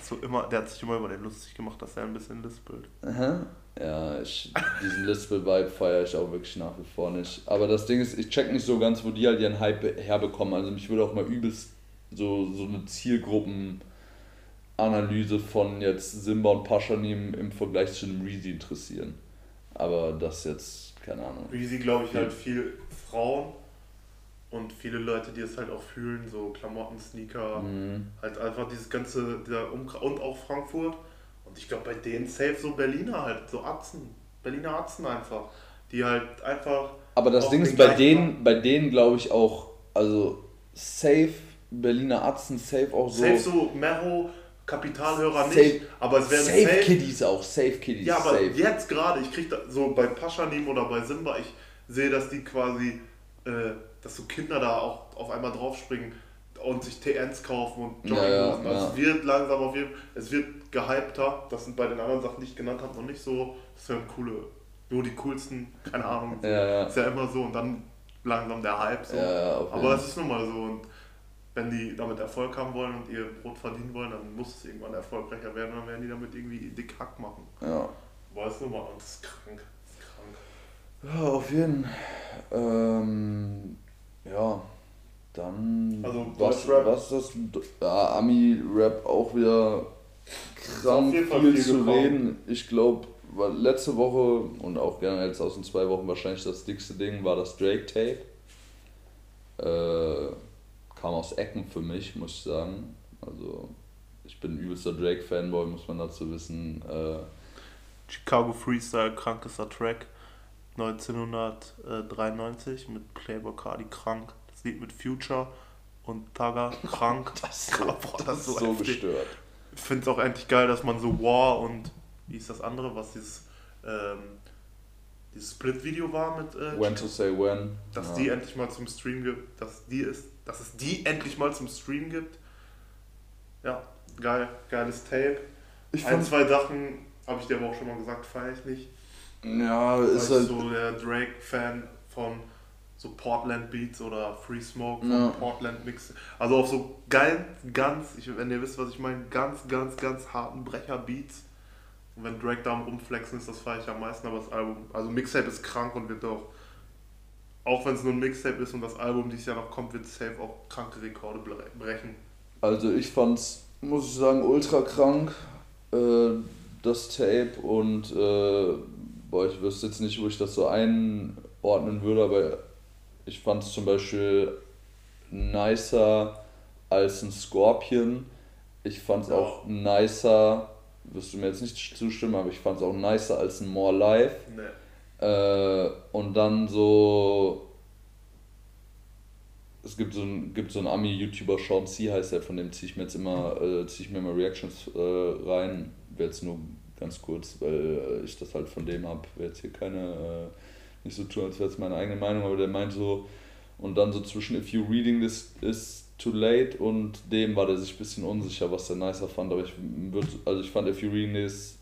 [0.07, 2.87] Du immer, der hat sich immer über den lustig gemacht, dass er ein bisschen lispelt.
[3.01, 3.45] Aha.
[3.79, 7.41] Ja, ich, diesen Lispel-Vibe feiere ich auch wirklich nach wie vor nicht.
[7.45, 10.53] Aber das Ding ist, ich check nicht so ganz, wo die halt ihren Hype herbekommen.
[10.53, 11.73] Also mich würde auch mal übelst
[12.11, 19.15] so, so eine Zielgruppenanalyse von jetzt Simba und Paschanim im Vergleich zu einem Reezy interessieren.
[19.75, 21.47] Aber das jetzt, keine Ahnung.
[21.51, 22.73] Reezy, glaube ich, halt viel
[23.09, 23.53] Frauen
[24.52, 28.08] und viele Leute, die es halt auch fühlen, so Klamotten, Sneaker, Mhm.
[28.22, 30.95] halt einfach dieses ganze, dieser Umkreis und auch Frankfurt.
[31.45, 35.45] Und ich glaube, bei denen safe so Berliner halt, so Atzen, Berliner Atzen einfach,
[35.91, 36.93] die halt einfach.
[37.16, 40.43] Aber das Ding ist bei denen, bei denen glaube ich auch, also
[40.74, 41.34] safe,
[41.72, 43.24] Berliner Atzen, safe auch so.
[43.24, 44.30] Safe so Mero,
[44.66, 46.80] Kapitalhörer Safe- nicht, aber es werden safe, safe.
[46.82, 48.45] Kiddies auch, safe Kiddies, ja, aber safe.
[48.56, 51.54] jetzt gerade, ich krieg da, so bei Paschanim oder bei Simba, ich
[51.88, 53.00] sehe, dass die quasi,
[53.45, 53.72] äh,
[54.02, 56.14] dass so Kinder da auch auf einmal draufspringen
[56.64, 58.68] und sich TNs kaufen und Ja, ja, Jogginghosen.
[58.68, 58.89] also ja.
[58.89, 62.45] es wird langsam auf jeden es wird gehypter, das sind bei den anderen Sachen, die
[62.47, 64.34] ich genannt habe, noch nicht so, das wären coole,
[64.89, 66.38] nur die coolsten, keine Ahnung.
[66.41, 66.84] Ja, ja.
[66.84, 67.84] ist ja immer so und dann
[68.24, 69.16] langsam der Hype so.
[69.16, 70.82] Ja, ja, aber es ist nun mal so und
[71.56, 74.93] wenn die damit Erfolg haben wollen und ihr Brot verdienen wollen, dann muss es irgendwann
[74.93, 77.43] erfolgreicher werden, dann werden die damit irgendwie dick Hack machen.
[77.62, 77.89] ja.
[78.36, 79.60] Weißt du mal, und das ist krank.
[79.84, 81.18] Das ist krank.
[81.20, 81.84] Ja, auf jeden.
[82.52, 83.76] Ähm,
[84.32, 84.61] ja,
[85.34, 85.99] dann.
[86.03, 86.86] Also, was, Deutschrap?
[86.86, 87.61] was ist das?
[87.82, 89.86] Ja, Ami-Rap auch wieder
[90.55, 91.89] krank Fall viel viel zu gekommen.
[91.89, 92.38] reden.
[92.47, 93.07] Ich glaube,
[93.55, 97.36] letzte Woche und auch gerne jetzt aus den zwei Wochen wahrscheinlich das dickste Ding war
[97.36, 98.19] das Drake-Tape.
[99.57, 100.32] Äh,
[100.99, 102.95] kam aus Ecken für mich, muss ich sagen.
[103.21, 103.69] Also,
[104.23, 106.82] ich bin übelster Drake-Fanboy, muss man dazu wissen.
[106.89, 107.17] Äh,
[108.07, 110.07] Chicago Freestyle, krankester Track.
[110.82, 114.34] 1993 mit Playboy Cardi krank.
[114.51, 115.47] Das Lied mit Future
[116.03, 117.32] und Taga krank.
[117.41, 118.88] das ist so, Boah, das ist so heftig.
[118.88, 119.27] gestört.
[119.75, 121.91] Ich finde es auch endlich geil, dass man so War und
[122.27, 123.43] wie ist das andere, was dieses,
[123.86, 124.19] ähm,
[125.34, 127.77] dieses Split-Video war mit äh, When to say when.
[127.93, 128.15] dass ja.
[128.15, 131.67] die endlich mal zum Stream gibt, dass die ist, dass es die endlich mal zum
[131.67, 132.38] Stream gibt.
[133.63, 133.84] Ja,
[134.19, 135.39] geil, geiles Tape.
[135.91, 138.89] Ich Ein, zwei Sachen habe ich dir aber auch schon mal gesagt, feiere ich nicht.
[139.43, 142.39] Ja, ist ich halt, so der Drake-Fan von
[142.97, 145.27] so Portland Beats oder Free Smoke von Ja.
[145.39, 146.13] Portland Mix.
[146.37, 147.39] Also auf so ganz,
[147.73, 151.43] ganz, ich, wenn ihr wisst, was ich meine, ganz, ganz, ganz harten Brecher-Beats.
[152.17, 154.75] Und wenn Drake da am rumflexen ist, das feiere ich am meisten, aber das Album,
[154.91, 156.41] also Mixtape ist krank und wird auch,
[157.63, 160.05] auch wenn es nur ein Mixtape ist und das Album dieses Jahr noch kommt, wird
[160.05, 162.15] safe auch kranke Rekorde bre- brechen.
[162.59, 165.31] also ich fand's, muss ich sagen, ultra krank,
[165.93, 166.31] äh,
[166.83, 168.73] das Tape und äh,
[169.30, 172.57] boah, ich wüsste jetzt nicht, wo ich das so einordnen würde, aber
[173.25, 174.57] ich fand's zum Beispiel
[175.32, 176.43] nicer
[176.89, 178.25] als ein Scorpion
[178.84, 180.69] Ich fand es auch nicer,
[181.03, 183.95] wirst du mir jetzt nicht zustimmen, aber ich fand es auch nicer als ein More
[183.95, 184.36] Life.
[184.55, 185.25] Nee.
[185.25, 187.65] Äh, und dann so.
[189.84, 192.11] Es gibt so einen, gibt so einen Ami-YouTuber, Sean C.
[192.11, 194.89] heißt der, von dem ziehe ich mir jetzt immer, äh, ziehe ich mir immer Reactions
[194.93, 195.93] äh, rein.
[196.09, 196.57] Wäre jetzt nur
[197.00, 199.28] ganz kurz, weil äh, ich das halt von dem habe.
[199.36, 200.47] Wäre jetzt hier keine, äh,
[201.04, 203.28] nicht so tun, als wäre es meine eigene Meinung, aber der meint so,
[203.78, 207.78] und dann so zwischen If You Reading This is Too Late und dem war der
[207.78, 209.54] sich ein bisschen unsicher, was der nicer fand.
[209.54, 211.78] Aber ich würde, also ich fand If You Reading This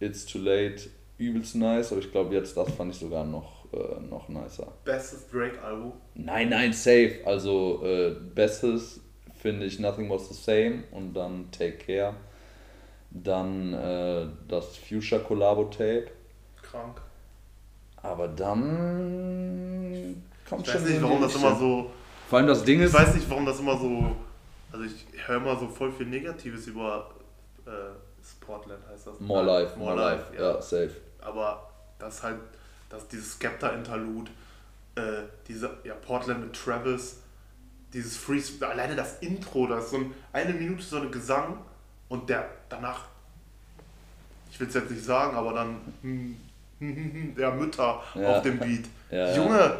[0.00, 4.00] It's Too Late übelst nice, aber ich glaube jetzt das fand ich sogar noch, äh,
[4.08, 4.72] noch nicer.
[4.84, 5.92] Bestes Drake-Album?
[6.14, 7.20] Nein, nein, safe.
[7.24, 9.00] Also äh, bestes
[9.34, 12.14] finde ich Nothing Was the Same und dann Take Care.
[13.14, 16.10] Dann äh, das Future Collabo Tape.
[16.62, 17.00] Krank.
[18.02, 21.90] Aber dann kommt Ich weiß schon nicht, so warum die das immer so.
[22.28, 22.94] Vor allem das Ding Ich ist.
[22.94, 24.16] weiß nicht, warum das immer so.
[24.72, 27.10] Also ich höre immer so voll viel Negatives über
[27.66, 27.70] äh,
[28.26, 29.20] Sportland heißt das.
[29.20, 30.92] More Nein, Life, More Life, ja, safe.
[31.20, 32.38] Aber das halt,
[32.88, 34.30] dass dieses Skepta-Interlude,
[34.94, 37.20] äh, diese, ja, Portland mit Travis,
[37.92, 41.58] dieses Free, alleine das Intro, das ist so ein, eine Minute so ein Gesang
[42.12, 43.06] und der danach,
[44.50, 46.36] ich will es jetzt nicht sagen, aber dann
[47.36, 48.36] der Mütter Ja.
[48.36, 48.84] auf dem Beat.
[49.10, 49.36] Ja, ja.
[49.36, 49.78] Junge,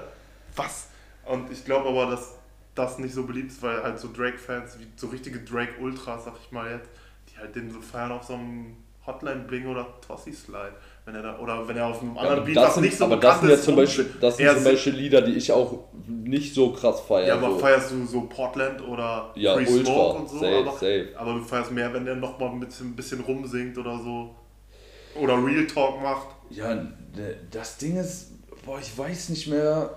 [0.57, 0.89] was?
[1.26, 2.35] Und ich glaube aber, dass
[2.74, 6.51] das nicht so beliebt ist, weil halt so Drake-Fans, wie so richtige Drake-Ultras, sag ich
[6.53, 6.89] mal jetzt,
[7.28, 8.76] die halt den so feiern auf so einem
[9.07, 10.72] Hotline-Bling oder Tossi-Slide.
[11.05, 12.85] Wenn er da, oder wenn er auf einem Ja, anderen aber Beat, das was sind,
[12.85, 15.33] nicht so aber das bekannt sind ja zum Beispiel, das sind zum Beispiel Lieder, die
[15.33, 17.27] ich auch nicht so krass feiere.
[17.27, 17.59] Ja, aber so.
[17.59, 21.09] feierst du so Portland oder Ja, Free Ultra, Smoke und so, safe, aber, safe.
[21.17, 24.31] aber du feierst mehr, wenn der nochmal ein bisschen, ein bisschen rumsingt oder so.
[25.21, 26.29] Oder Real Talk macht.
[26.51, 28.31] Ja, d- das Ding ist,
[28.65, 29.91] boah, ich weiß nicht mehr.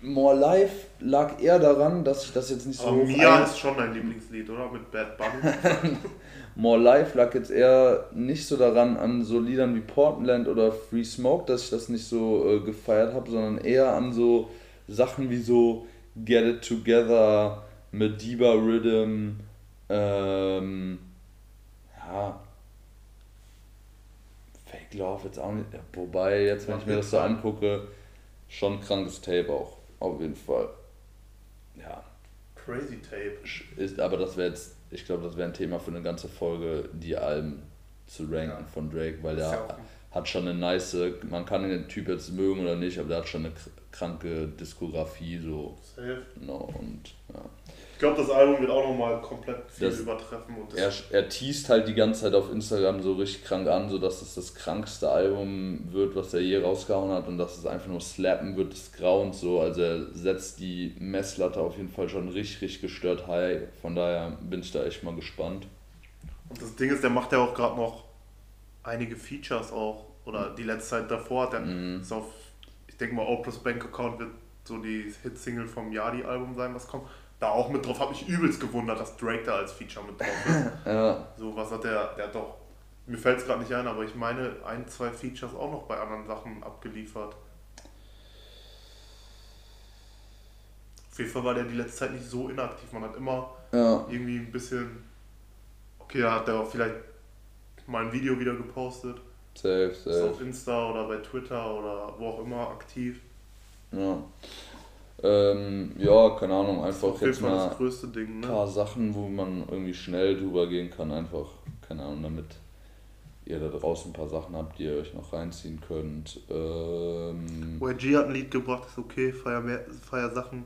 [0.00, 2.88] More Life lag eher daran, dass ich das jetzt nicht so.
[2.88, 4.70] Aber Mia ein- ist schon dein Lieblingslied, oder?
[4.70, 5.54] Mit Bad Bunny.
[6.56, 11.04] More Life lag jetzt eher nicht so daran an so Liedern wie Portland oder Free
[11.04, 14.50] Smoke, dass ich das nicht so äh, gefeiert habe, sondern eher an so
[14.86, 15.86] Sachen wie so
[16.16, 19.40] Get It Together, Mediba Rhythm,
[19.88, 20.98] ähm,
[21.96, 22.40] ja,
[24.66, 27.88] Fake Love jetzt auch nicht, wobei jetzt, wenn ich mir das so angucke,
[28.48, 30.68] schon krankes Tape auch, auf jeden Fall.
[31.76, 32.04] Ja,
[32.54, 33.38] Crazy Tape.
[33.76, 36.88] ist, aber das wäre jetzt, ich glaube, das wäre ein Thema für eine ganze Folge,
[36.92, 37.62] die Alben
[38.06, 38.66] zu ranken Ja.
[38.72, 39.78] von Drake, weil der ja
[40.10, 40.96] hat schon eine nice,
[41.28, 44.46] man kann den Typ jetzt mögen oder nicht, aber der hat schon eine kr- kranke
[44.46, 46.22] Diskografie so, Safe.
[46.40, 47.00] no, und
[47.34, 47.40] ja.
[47.94, 50.56] Ich glaube, das Album wird auch nochmal komplett viel Das- übertreffen.
[50.56, 53.98] Und Er, er teast halt die ganze Zeit auf Instagram so richtig krank an, so
[53.98, 57.86] dass es das krankste Album wird, was er je rausgehauen hat und dass es einfach
[57.86, 59.60] nur slappen wird des Grauens so.
[59.60, 63.62] Also er setzt die Messlatte auf jeden Fall schon richtig, richtig gestört high.
[63.80, 65.66] Von daher bin ich da echt mal gespannt.
[66.50, 68.04] und das Ding ist, der macht ja auch gerade noch
[68.82, 70.04] einige Features auch.
[70.26, 72.00] Oder die letzte Zeit davor hat er Mhm.
[72.00, 72.26] ist auf,
[72.88, 74.30] ich denke mal, Oprah's Bank Account wird
[74.64, 77.04] so die Hit-Single vom Yadi-Album sein, was kommt.
[77.44, 80.46] Da auch mit drauf, habe mich übelst gewundert, dass Drake da als Feature mit drauf
[80.46, 80.70] ist.
[80.86, 82.54] Ja, so, was hat der, der hat doch,
[83.06, 86.00] mir fällt es gerade nicht ein, aber ich meine, ein, zwei Features auch noch bei
[86.00, 87.36] anderen Sachen abgeliefert.
[91.10, 92.90] Auf jeden Fall war der die letzte Zeit nicht so inaktiv.
[92.92, 95.04] Man hat immer ja, irgendwie ein bisschen.
[95.98, 96.94] Okay, da hat er auch vielleicht
[97.86, 99.18] mal ein Video wieder gepostet.
[99.54, 100.30] safe, Ist safe.
[100.30, 103.20] auf Insta oder bei Twitter oder wo auch immer aktiv.
[103.92, 104.16] Ja.
[105.22, 108.46] Ähm, ja, keine Ahnung, einfach jetzt mal ein ne?
[108.46, 111.46] paar Sachen, wo man irgendwie schnell drüber gehen kann, einfach,
[111.86, 112.46] keine Ahnung, damit
[113.46, 116.40] ihr da draußen ein paar Sachen habt, die ihr euch noch reinziehen könnt.
[116.50, 120.64] Ähm, YG hat ein Lied gebracht, ist okay, feier, mehr, feier Sachen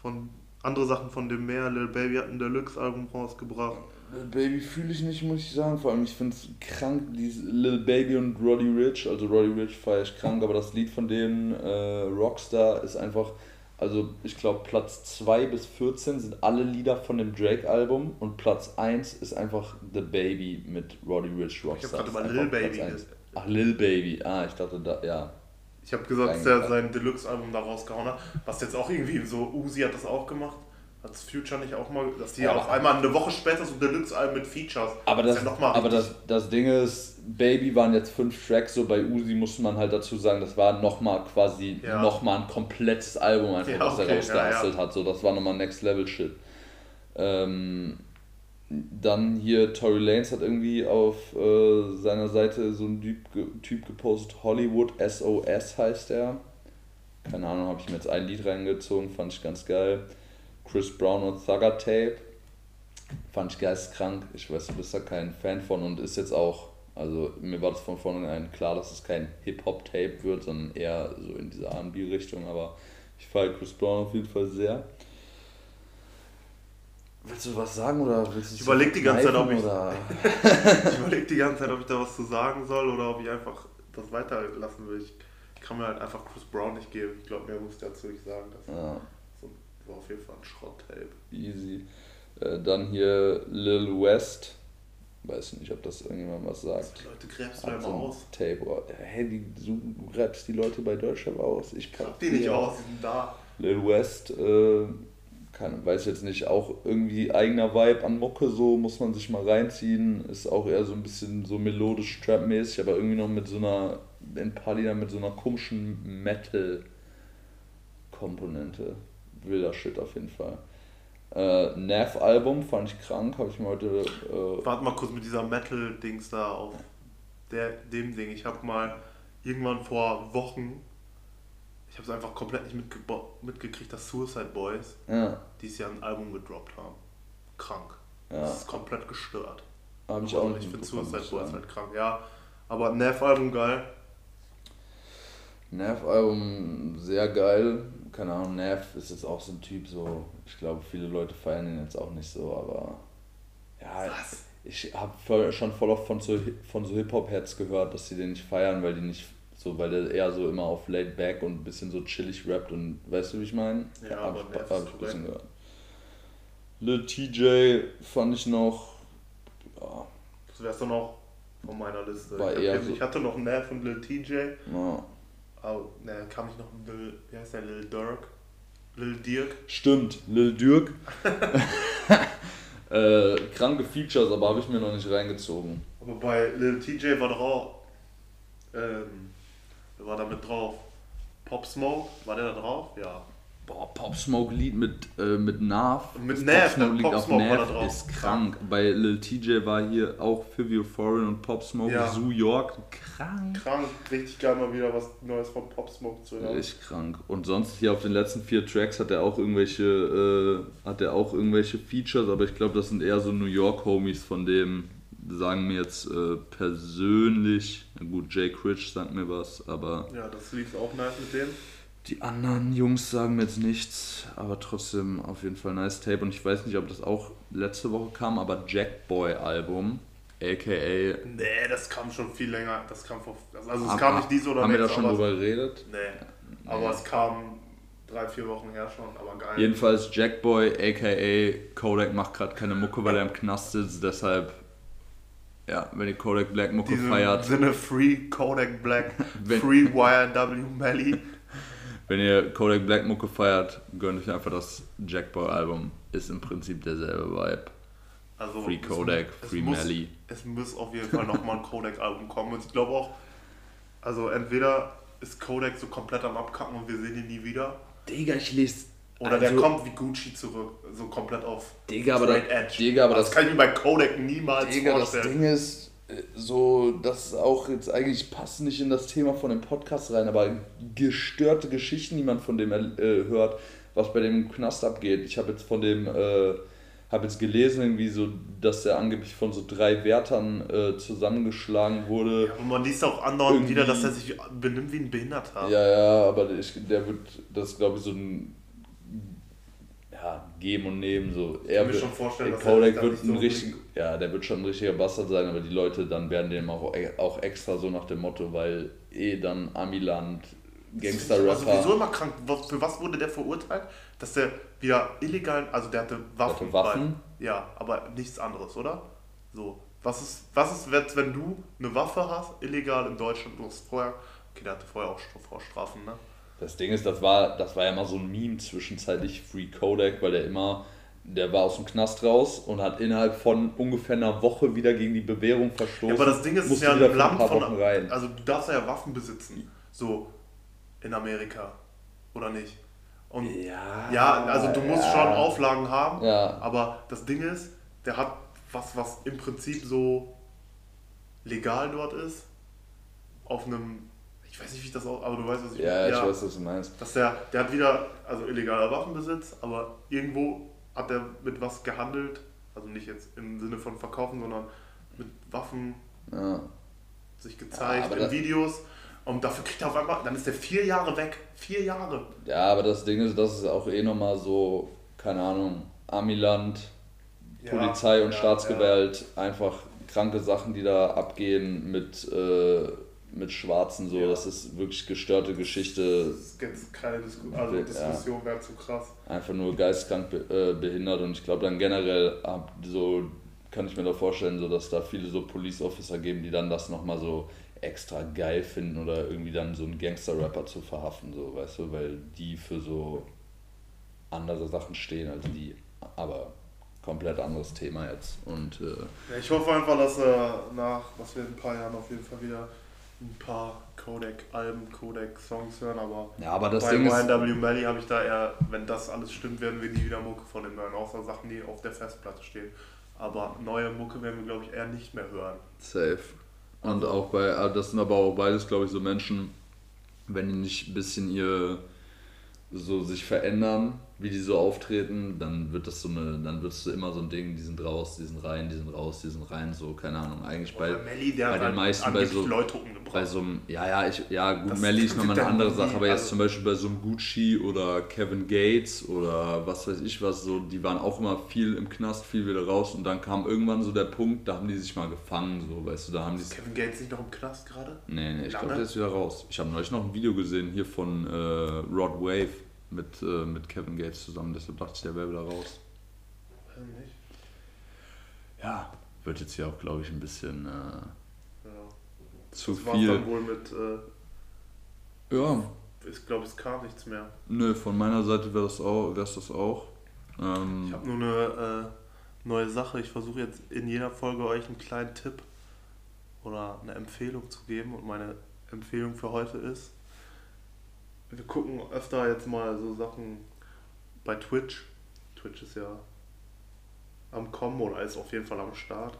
[0.00, 0.28] von.
[0.62, 3.78] Andere Sachen von dem Meer, Lil Baby hat ein Deluxe-Album rausgebracht.
[4.12, 5.78] Lil Baby fühle ich nicht, muss ich sagen.
[5.78, 9.08] Vor allem, ich finde es krank, dieses Lil Baby und Roddy Rich.
[9.08, 13.32] Also Roddy Rich feiere ich krank, aber das Lied von denen, äh, Rockstar, ist einfach.
[13.80, 18.74] Also ich glaube Platz 2 bis 14 sind alle Lieder von dem Drake-Album und Platz
[18.76, 21.90] 1 ist einfach The Baby mit Roddy Rich Rockstar.
[21.90, 22.82] gerade Ist über einfach Lil Baby
[23.34, 24.22] Ach, Lil Baby.
[24.22, 25.32] Ah, ich dachte da, ja.
[25.82, 28.18] Ich habe gesagt, dass er sein Deluxe-Album da rausgehauen hat.
[28.44, 30.58] Was jetzt auch irgendwie so, Uzi hat das auch gemacht.
[31.02, 33.64] Hat das Future nicht auch mal, dass die Ja, auf aber- einmal eine Woche später
[33.64, 34.90] so Deluxe-Alben mit Features.
[35.06, 38.84] Aber, das, ist ja aber das, das Ding ist, Baby waren jetzt fünf Tracks, so
[38.84, 42.02] bei Uzi muss man halt dazu sagen, das war nochmal quasi Ja.
[42.02, 44.92] nochmal ein komplettes Album, einfach Ja, was okay, er rausgehustelt ja, hat.
[44.92, 46.32] So, das war nochmal Next Level Shit.
[47.16, 47.98] Ähm,
[48.68, 53.86] dann hier Tory Lanez hat irgendwie auf äh, seiner Seite so ein Typ, ge- typ
[53.86, 56.36] gepostet, Hollywood SOS heißt er.
[57.30, 60.00] Keine Ahnung, habe ich mir jetzt ein Lied reingezogen, fand ich ganz geil.
[60.70, 62.16] Chris Brown und Thugger Tape.
[63.32, 64.24] Fand ich geisteskrank.
[64.34, 67.72] Ich weiß, du bist da kein Fan von und ist jetzt auch, also mir war
[67.72, 72.46] das von vornherein klar, dass es kein Hip-Hop-Tape wird, sondern eher so in dieser R&B-Richtung,
[72.46, 72.76] aber
[73.18, 74.84] ich feiere Chris Brown auf jeden Fall sehr.
[77.24, 79.58] Willst du was sagen oder willst du Ich überlege die ganze Zeit, ob ich,
[80.92, 83.28] ich überleg die ganze Zeit, ob ich da was zu sagen soll oder ob ich
[83.28, 85.02] einfach das weiterlassen will.
[85.02, 87.18] Ich kann mir halt einfach Chris Brown nicht geben.
[87.20, 88.46] Ich glaube, mehr muss ich dazu nicht sagen.
[88.52, 89.00] Das Ja,
[89.90, 91.08] war auf jeden Fall ein Schrott-Tape.
[91.32, 91.84] easy.
[92.40, 94.54] Äh, dann hier Lil West.
[95.24, 97.00] Weiß nicht, ob das irgendjemand was sagt.
[97.00, 98.26] Die Leute gräbst du da Hat immer so ein aus.
[98.32, 98.58] Tape.
[98.64, 99.78] Oh, Hey, die, du
[100.18, 101.74] rappst die Leute bei Deutschland aus.
[101.74, 103.36] Ich Hab die nicht aus, die sind da.
[103.58, 104.86] Lil West, äh,
[105.52, 109.46] kann, weiß jetzt nicht, auch irgendwie eigener Vibe an Mucke, so muss man sich mal
[109.46, 110.24] reinziehen.
[110.30, 113.98] Ist auch eher so ein bisschen so melodisch Trap-mäßig, aber irgendwie noch mit so einer,
[114.36, 118.96] in Liedern mit so einer komischen Metal-Komponente.
[119.44, 120.58] Wilder Shit auf jeden Fall.
[121.34, 123.86] Äh, Nav-Album fand ich krank, habe ich mir heute.
[123.86, 126.74] Äh, Warte mal kurz mit dieser Metal-Dings da auf
[127.50, 128.30] der, dem Ding.
[128.30, 128.96] Ich habe mal
[129.44, 130.80] irgendwann vor Wochen,
[131.88, 132.98] ich habe es einfach komplett nicht mitge
[133.42, 136.94] mitgekriegt, dass Suicide Boys ja, dieses Jahr ein Album gedroppt haben.
[137.56, 137.90] Krank.
[138.30, 139.62] ja, Das ist komplett gestört.
[140.08, 142.20] habe ich auch ich finde Suicide Boys halt krank, ja.
[142.68, 143.84] Aber Nav-Album geil.
[145.70, 147.84] Nav-Album sehr geil.
[148.12, 151.66] Keine Ahnung, Nav ist jetzt auch so ein Typ, so, ich glaube, viele Leute feiern
[151.68, 152.98] ihn jetzt auch nicht so, aber
[153.80, 154.44] ja, Was?
[154.64, 156.38] ich habe schon voll oft von so,
[156.70, 160.10] von so Hip-Hop-Heads gehört, dass sie den nicht feiern, weil die nicht so, weil der
[160.10, 163.40] eher so immer auf laid back und ein bisschen so chillig rappt und weißt du,
[163.40, 163.86] wie ich meine?
[164.02, 165.44] Ja, hab aber ich, hab ich ein bisschen gehört.
[166.80, 168.94] Lil TJ fand ich noch,
[169.80, 170.06] ja,
[170.48, 171.14] Das wär's dann auch
[171.64, 172.38] von meiner Liste.
[172.38, 174.32] War ich, eher hab, so- ich hatte noch Nav und Lil TJ.
[174.72, 175.04] ja.
[175.62, 178.28] Oh, ne, kam ich noch Lil, wie heißt der, Lil Durk?
[178.96, 179.56] Lil Dirk?
[179.66, 180.92] Stimmt, Lil Durk.
[182.90, 185.82] äh, kranke Features, aber habe ich mir noch nicht reingezogen.
[186.00, 187.74] Aber bei Lil TJ war doch auch,
[188.74, 189.30] ähm,
[189.98, 190.76] wer war da mit drauf?
[191.44, 192.90] Pop Smoke, war der da drauf?
[192.96, 193.22] Ja.
[193.70, 196.18] Boah, Pop Smoke Lied mit, äh, mit Nav.
[196.18, 196.92] Mit Nav, Pop Smoke?
[196.94, 198.56] Lied Pop auf Smoke Nav ist krank.
[198.68, 202.08] Bei Lil TJ war hier auch Fivio Foreign und Pop Smoke, Ja.
[202.10, 202.76] Zoo York.
[203.16, 203.62] Krank.
[203.62, 206.56] Krank, richtig geil mal wieder was Neues von Pop Smoke zu hören.
[206.56, 207.18] Richtig krank.
[207.28, 211.12] Und sonst hier auf den letzten vier Tracks hat er auch irgendwelche, äh, hat er
[211.12, 214.84] auch irgendwelche Features, aber ich glaube, das sind eher so New York Homies von dem,
[215.28, 220.52] sagen mir jetzt äh, persönlich, na gut, Jay Critch sagt mir was, aber Ja, das
[220.52, 221.50] lief auch nice mit denen.
[222.06, 226.22] Die anderen Jungs sagen mir jetzt nichts, aber trotzdem auf jeden Fall nice Tape.
[226.22, 230.00] Und ich weiß nicht, ob das auch letzte Woche kam, aber Jackboy Album,
[230.42, 230.70] aka.
[230.70, 232.82] Nee, das kam schon viel länger.
[232.88, 233.36] Das kam vor.
[233.54, 235.84] Also es Haben- kam nicht diese oder Haben wir da schon aber drüber geredet?
[235.92, 235.98] Nee.
[236.66, 237.58] Aber es kam
[238.06, 239.58] drei, vier Wochen her schon, aber geil.
[239.58, 244.02] Jedenfalls Jackboy, aka Kodak macht gerade keine Mucke, weil er im Knast sitzt.
[244.02, 244.52] Deshalb,
[245.68, 249.14] ja, wenn ihr Kodak Black Mucke Diesem feiert, Sinne Free Kodak Black,
[249.60, 251.18] Free YNW Melly.
[252.10, 255.92] Wenn ihr Kodak Black Mucke feiert, gönnt euch einfach das Jackboy Album.
[256.10, 257.66] Ist im Prinzip derselbe Vibe.
[258.36, 260.08] Also Free Kodak, es Free muss, Melly.
[260.26, 262.54] Es muss auf jeden Fall nochmal ein Kodak-Album kommen.
[262.54, 263.10] Und ich glaube auch,
[264.00, 267.76] also entweder ist Kodak so komplett am Abkacken und wir sehen ihn nie wieder.
[268.08, 268.86] Digga, ich lese.
[269.20, 273.14] Oder der kommt wie Gucci zurück, so komplett auf Digga, aber straight das- Digga, aber
[273.14, 275.38] das, das- kann ich mir bei Kodak niemals Digga, das vorstellen.
[275.40, 275.89] Ding ist
[276.34, 280.56] so, das auch jetzt eigentlich passt nicht in das Thema von dem Podcast rein, aber
[280.94, 283.58] gestörte Geschichten, die man von dem äh, hört,
[283.94, 285.24] was bei dem Knast abgeht.
[285.24, 286.54] Ich habe jetzt von dem, äh,
[287.10, 288.28] habe jetzt gelesen, irgendwie so,
[288.60, 292.52] dass der angeblich von so drei Wärtern äh, zusammengeschlagen wurde.
[292.58, 295.68] Und man liest auch andauernd wieder, dass er sich benimmt wie ein Behinderter.
[295.68, 297.18] Ja, ja, aber ich, der wird,
[297.52, 298.54] das glaube ich so ein
[300.22, 301.60] ja, Geben und Nehmen so.
[301.66, 303.74] Er kann mir wird- schon vorstellen, der dass er Kodak da wird ein so richtig,
[303.94, 306.92] ja, der wird schon ein richtiger Bastard sein, aber die Leute dann werden dem auch,
[307.18, 310.42] auch extra so nach dem Motto, weil eh dann Amiland,
[310.92, 312.32] Aber sowieso Gangster-Rapper, immer krank.
[312.68, 313.84] Für was wurde der verurteilt?
[314.18, 314.50] Dass der
[314.80, 316.66] wieder illegal, also der hatte Waffen.
[316.66, 317.14] hatte Waffen?
[317.38, 319.02] Bei, ja, aber nichts anderes, oder?
[319.54, 319.80] So.
[320.02, 324.14] Was ist, was ist, wenn- du eine Waffe hast, illegal in Deutschland, du hast vorher,
[324.52, 326.12] okay, der hatte vorher auch Stra- Vorstrafen, ne?
[326.60, 330.20] Das Ding ist, das war, das war ja immer so ein Meme zwischenzeitlich Free Kodak,
[330.22, 330.84] weil der immer,
[331.24, 335.14] der war aus dem Knast raus und hat innerhalb von ungefähr einer Woche wieder gegen
[335.14, 336.08] die Bewährung verstoßen.
[336.10, 338.10] Ja, aber das Ding ist, es ist ja ein Land von, Wochen rein.
[338.12, 340.26] also du darfst ja Waffen besitzen, so
[341.00, 341.72] in Amerika,
[342.34, 342.76] oder nicht?
[343.30, 345.12] Und Ja, Ja, also du musst ja.
[345.12, 346.58] schon Auflagen haben, Ja.
[346.58, 347.70] aber das Ding ist,
[348.04, 348.34] der hat
[348.72, 350.34] was, was im Prinzip so
[351.44, 352.44] legal dort ist,
[353.46, 354.09] auf einem,
[354.50, 356.42] ich weiß nicht, wie ich das auch, aber du weißt, was ich Ja, ich weiß,
[356.44, 357.00] was du meinst.
[357.00, 360.62] Dass der, der hat wieder, also illegaler Waffenbesitz, aber irgendwo
[360.94, 362.40] hat er mit was gehandelt,
[362.74, 364.64] Also nicht jetzt im Sinne von verkaufen, sondern
[365.18, 365.94] mit Waffen
[366.32, 366.60] Ja.
[367.38, 368.80] sich gezeigt aber in Videos.
[369.24, 371.36] Und dafür kriegt er auf einmal, dann ist er vier Jahre weg.
[371.54, 372.26] Vier Jahre.
[372.46, 376.80] ja, aber das Ding ist, das ist auch eh nochmal so, keine Ahnung, Amiland,
[377.62, 379.74] Ja, Polizei und ja, Staatsgewalt, einfach
[380.08, 382.88] kranke Sachen, die da abgehen mit, äh,
[383.32, 384.26] mit Schwarzen, so, Ja.
[384.28, 387.82] das ist wirklich gestörte Geschichte, Das ist jetzt keine Disku also Ja.
[387.82, 389.08] Diskussion, wäre zu krass.
[389.26, 393.24] einfach nur geistkrank be äh, behindert und ich glaube dann generell ab, so
[393.70, 396.68] kann ich mir da vorstellen, so dass da viele so Police Officer geben, die dann
[396.68, 397.48] das nochmal so
[397.80, 402.18] extra geil finden oder irgendwie dann so einen Gangster-Rapper zu verhaften, so, weißt du, weil
[402.36, 403.24] die für so
[404.30, 405.74] andere Sachen stehen als die,
[406.16, 406.52] aber
[407.02, 408.84] komplett anderes Thema jetzt und äh,
[409.32, 412.22] Ja, ich hoffe einfach, dass er nach, was wir in ein paar Jahren auf jeden
[412.22, 412.68] Fall wieder
[413.20, 418.06] ein paar Kodak-Alben, Kodak-Songs hören, aber ja, aber das bei Ding YNW Melly habe ich
[418.06, 421.22] da eher, wenn das alles stimmt, werden wir nie wieder Mucke von ihm hören, außer
[421.22, 422.70] Sachen, die auf der Festplatte stehen.
[423.18, 425.58] Aber neue Mucke werden wir, glaube ich, eher nicht mehr hören.
[425.78, 426.18] Safe.
[426.80, 429.52] Und auch bei, äh, das sind aber auch beides, glaube ich, so Menschen,
[430.26, 431.78] wenn die nicht ein bisschen ihr
[432.72, 436.84] so sich verändern, wie die so auftreten, dann wird das so eine, dann wird es
[436.84, 439.30] so immer so ein Ding, die sind raus, die sind rein, die sind raus, die
[439.30, 440.44] sind rein, so, keine Ahnung.
[440.44, 442.46] Eigentlich bei, der bei den halt meisten bei so,
[443.10, 445.96] bei so einem, ja, ja, ich, ja, gut, Das Melly ist nochmal eine andere Sache,
[445.96, 450.02] aber jetzt also- zum Beispiel bei so einem Gucci oder Kevin Gates oder was weiß
[450.02, 453.22] ich was, so, die waren auch immer viel im Knast, viel wieder raus und dann
[453.22, 456.26] kam irgendwann so der Punkt, da haben die sich mal gefangen, so, weißt du, da
[456.26, 457.98] haben die ist Kevin Gates nicht noch im Knast gerade?
[458.06, 459.46] Nee, nee, ich glaube, der ist wieder raus.
[459.48, 462.50] Ich habe neulich noch ein Video gesehen hier von äh, Rod Wave
[462.90, 465.80] mit, äh, mit Kevin Gates zusammen, deshalb dachte ich, der wäre wieder raus.
[466.96, 467.12] Nicht.
[468.62, 468.92] Ja,
[469.24, 470.70] wird jetzt hier auch, glaube ich, ein bisschen äh,
[471.68, 471.70] Ja.
[472.50, 473.08] zu Das viel.
[473.08, 473.98] dann wohl mit, äh,
[475.36, 475.62] Ja,
[476.08, 477.30] ich glaube, es kam nichts mehr.
[477.48, 479.14] nö, von meiner Seite wäre das auch.
[479.14, 479.86] Wär's das auch.
[480.38, 481.90] Ähm, Ich habe nur eine
[482.44, 483.00] äh, neue Sache.
[483.00, 485.42] Ich versuche jetzt in jeder Folge euch einen kleinen Tipp
[486.42, 487.94] oder eine Empfehlung zu geben.
[487.94, 488.34] Und meine
[488.72, 489.90] Empfehlung für heute ist,
[491.30, 493.44] wir gucken öfter jetzt mal so Sachen
[494.24, 494.84] bei Twitch.
[495.36, 495.98] Twitch ist ja
[497.30, 499.16] am Kommen oder ist auf jeden Fall am Start.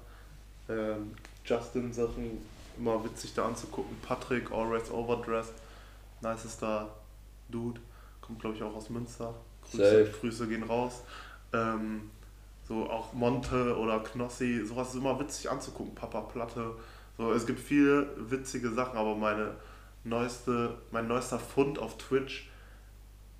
[0.68, 1.12] Ähm,
[1.44, 2.38] Justin-Sachen
[2.78, 3.96] immer witzig da anzugucken.
[4.02, 5.54] Patrick, Always Overdressed,
[6.20, 6.88] nicester
[7.48, 7.80] Dude.
[8.20, 9.34] Kommt glaube ich auch aus Münster.
[9.70, 10.12] Grüße.
[10.20, 11.02] Grüße gehen raus.
[11.52, 12.10] Ähm,
[12.66, 15.94] so auch Monte oder Knossi, sowas ist immer witzig anzugucken.
[15.94, 16.74] Papa Platte.
[17.18, 19.56] So, es gibt viele witzige Sachen, aber meine
[20.04, 22.48] neueste, mein neuester Fund auf Twitch,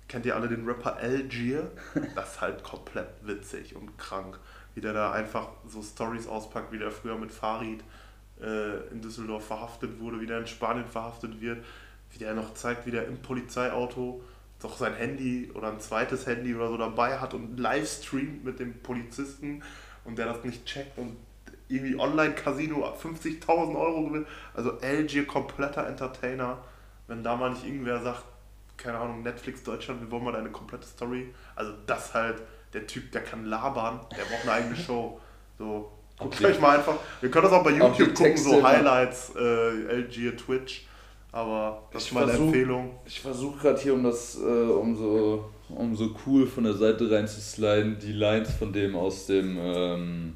[0.07, 1.71] kennt ihr alle den Rapper Algier?
[2.15, 4.37] Das ist halt komplett witzig und krank.
[4.75, 7.83] Wie der da einfach so Stories auspackt, wie der früher mit Farid
[8.41, 11.63] äh, in Düsseldorf verhaftet wurde, wie der in Spanien verhaftet wird,
[12.11, 14.21] wie der noch zeigt, wie der im Polizeiauto
[14.61, 18.59] doch sein Handy oder ein zweites Handy oder so dabei hat und live streamt mit
[18.59, 19.63] dem Polizisten
[20.05, 21.17] und der das nicht checkt und
[21.71, 24.27] irgendwie Online-Casino 50.000 Euro gewinnt.
[24.53, 26.57] Also LG kompletter Entertainer.
[27.07, 28.23] Wenn da mal nicht irgendwer sagt,
[28.77, 31.33] keine Ahnung, Netflix Deutschland, wir wollen mal deine komplette Story.
[31.55, 32.41] Also das halt,
[32.73, 35.19] der Typ, der kann labern, der braucht eine eigene Show.
[35.57, 36.95] So, guckt die- euch mal einfach.
[37.19, 38.69] Wir können das auch bei YouTube gucken, so immer.
[38.69, 40.87] Highlights, äh, LG, Twitch.
[41.33, 42.99] Aber das Ich ist meine versuch- Empfehlung.
[43.05, 47.09] Ich versuche gerade hier, um das, äh, um so, um so cool von der Seite
[47.09, 50.35] reinzusliden, die Lines von dem aus dem ähm,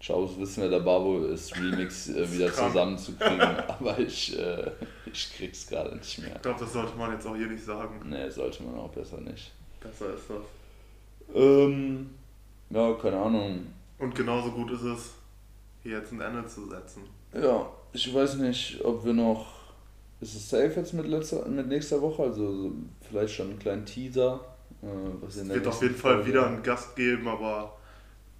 [0.00, 3.40] Ciao, wissen wer der Babo ist, Remix äh, wieder zusammenzukriegen.
[3.68, 4.70] Aber ich, äh,
[5.12, 6.36] ich krieg's gerade nicht mehr.
[6.36, 8.00] Ich glaube, das sollte man jetzt auch hier nicht sagen.
[8.08, 9.52] Nee, sollte man auch besser nicht.
[9.80, 11.34] Besser ist das.
[11.34, 12.10] Ähm,
[12.70, 13.66] ja, keine Ahnung.
[13.98, 15.10] Und genauso gut ist es,
[15.82, 17.02] hier jetzt ein Ende zu setzen.
[17.34, 19.58] Ja, ich weiß nicht, ob wir noch.
[20.20, 22.24] Ist es safe jetzt mit, letzter, mit nächster Woche?
[22.24, 22.72] Also so
[23.08, 24.40] vielleicht schon einen kleinen Teaser.
[24.82, 27.77] Äh, Es wird auf jeden Fall wieder einen Gast geben, aber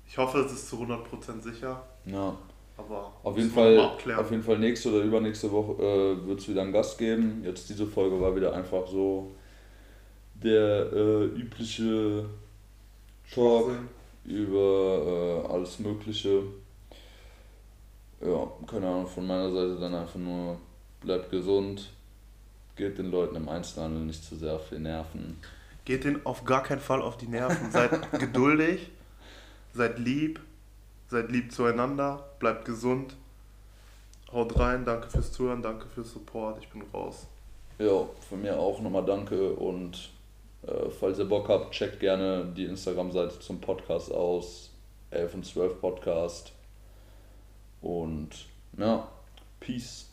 [0.08, 1.82] ich hoffe, es ist zu 100% sicher.
[2.06, 2.34] Ja,
[2.76, 6.62] Aber auf jeden, Fall, auf jeden Fall nächste oder übernächste Woche äh, wird es wieder
[6.62, 7.42] einen Gast geben.
[7.44, 9.32] Jetzt diese Folge war wieder einfach so
[10.34, 12.24] der äh, übliche
[13.32, 13.70] Talk
[14.24, 16.42] über äh, alles Mögliche.
[18.20, 20.58] Ja, keine Ahnung, von meiner Seite dann einfach nur
[21.00, 21.90] bleibt gesund,
[22.76, 25.38] geht den Leuten im Einzelhandel nicht zu sehr auf die Nerven.
[25.84, 27.70] Geht denen auf gar keinen Fall auf die Nerven.
[27.70, 28.90] Seid geduldig,
[29.78, 30.40] seid lieb,
[31.06, 33.16] seid lieb zueinander, bleibt gesund.
[34.32, 37.26] Haut rein, danke fürs Zuhören, danke fürs Support, ich bin raus.
[37.78, 40.10] Ja, von mir auch nochmal danke und
[40.66, 44.70] äh, falls ihr Bock habt, checkt gerne die Instagram-Seite zum Podcast aus,
[45.12, 46.52] 11 und 12 Podcast.
[47.80, 48.30] Und
[48.76, 49.06] ja,
[49.60, 50.07] Peace.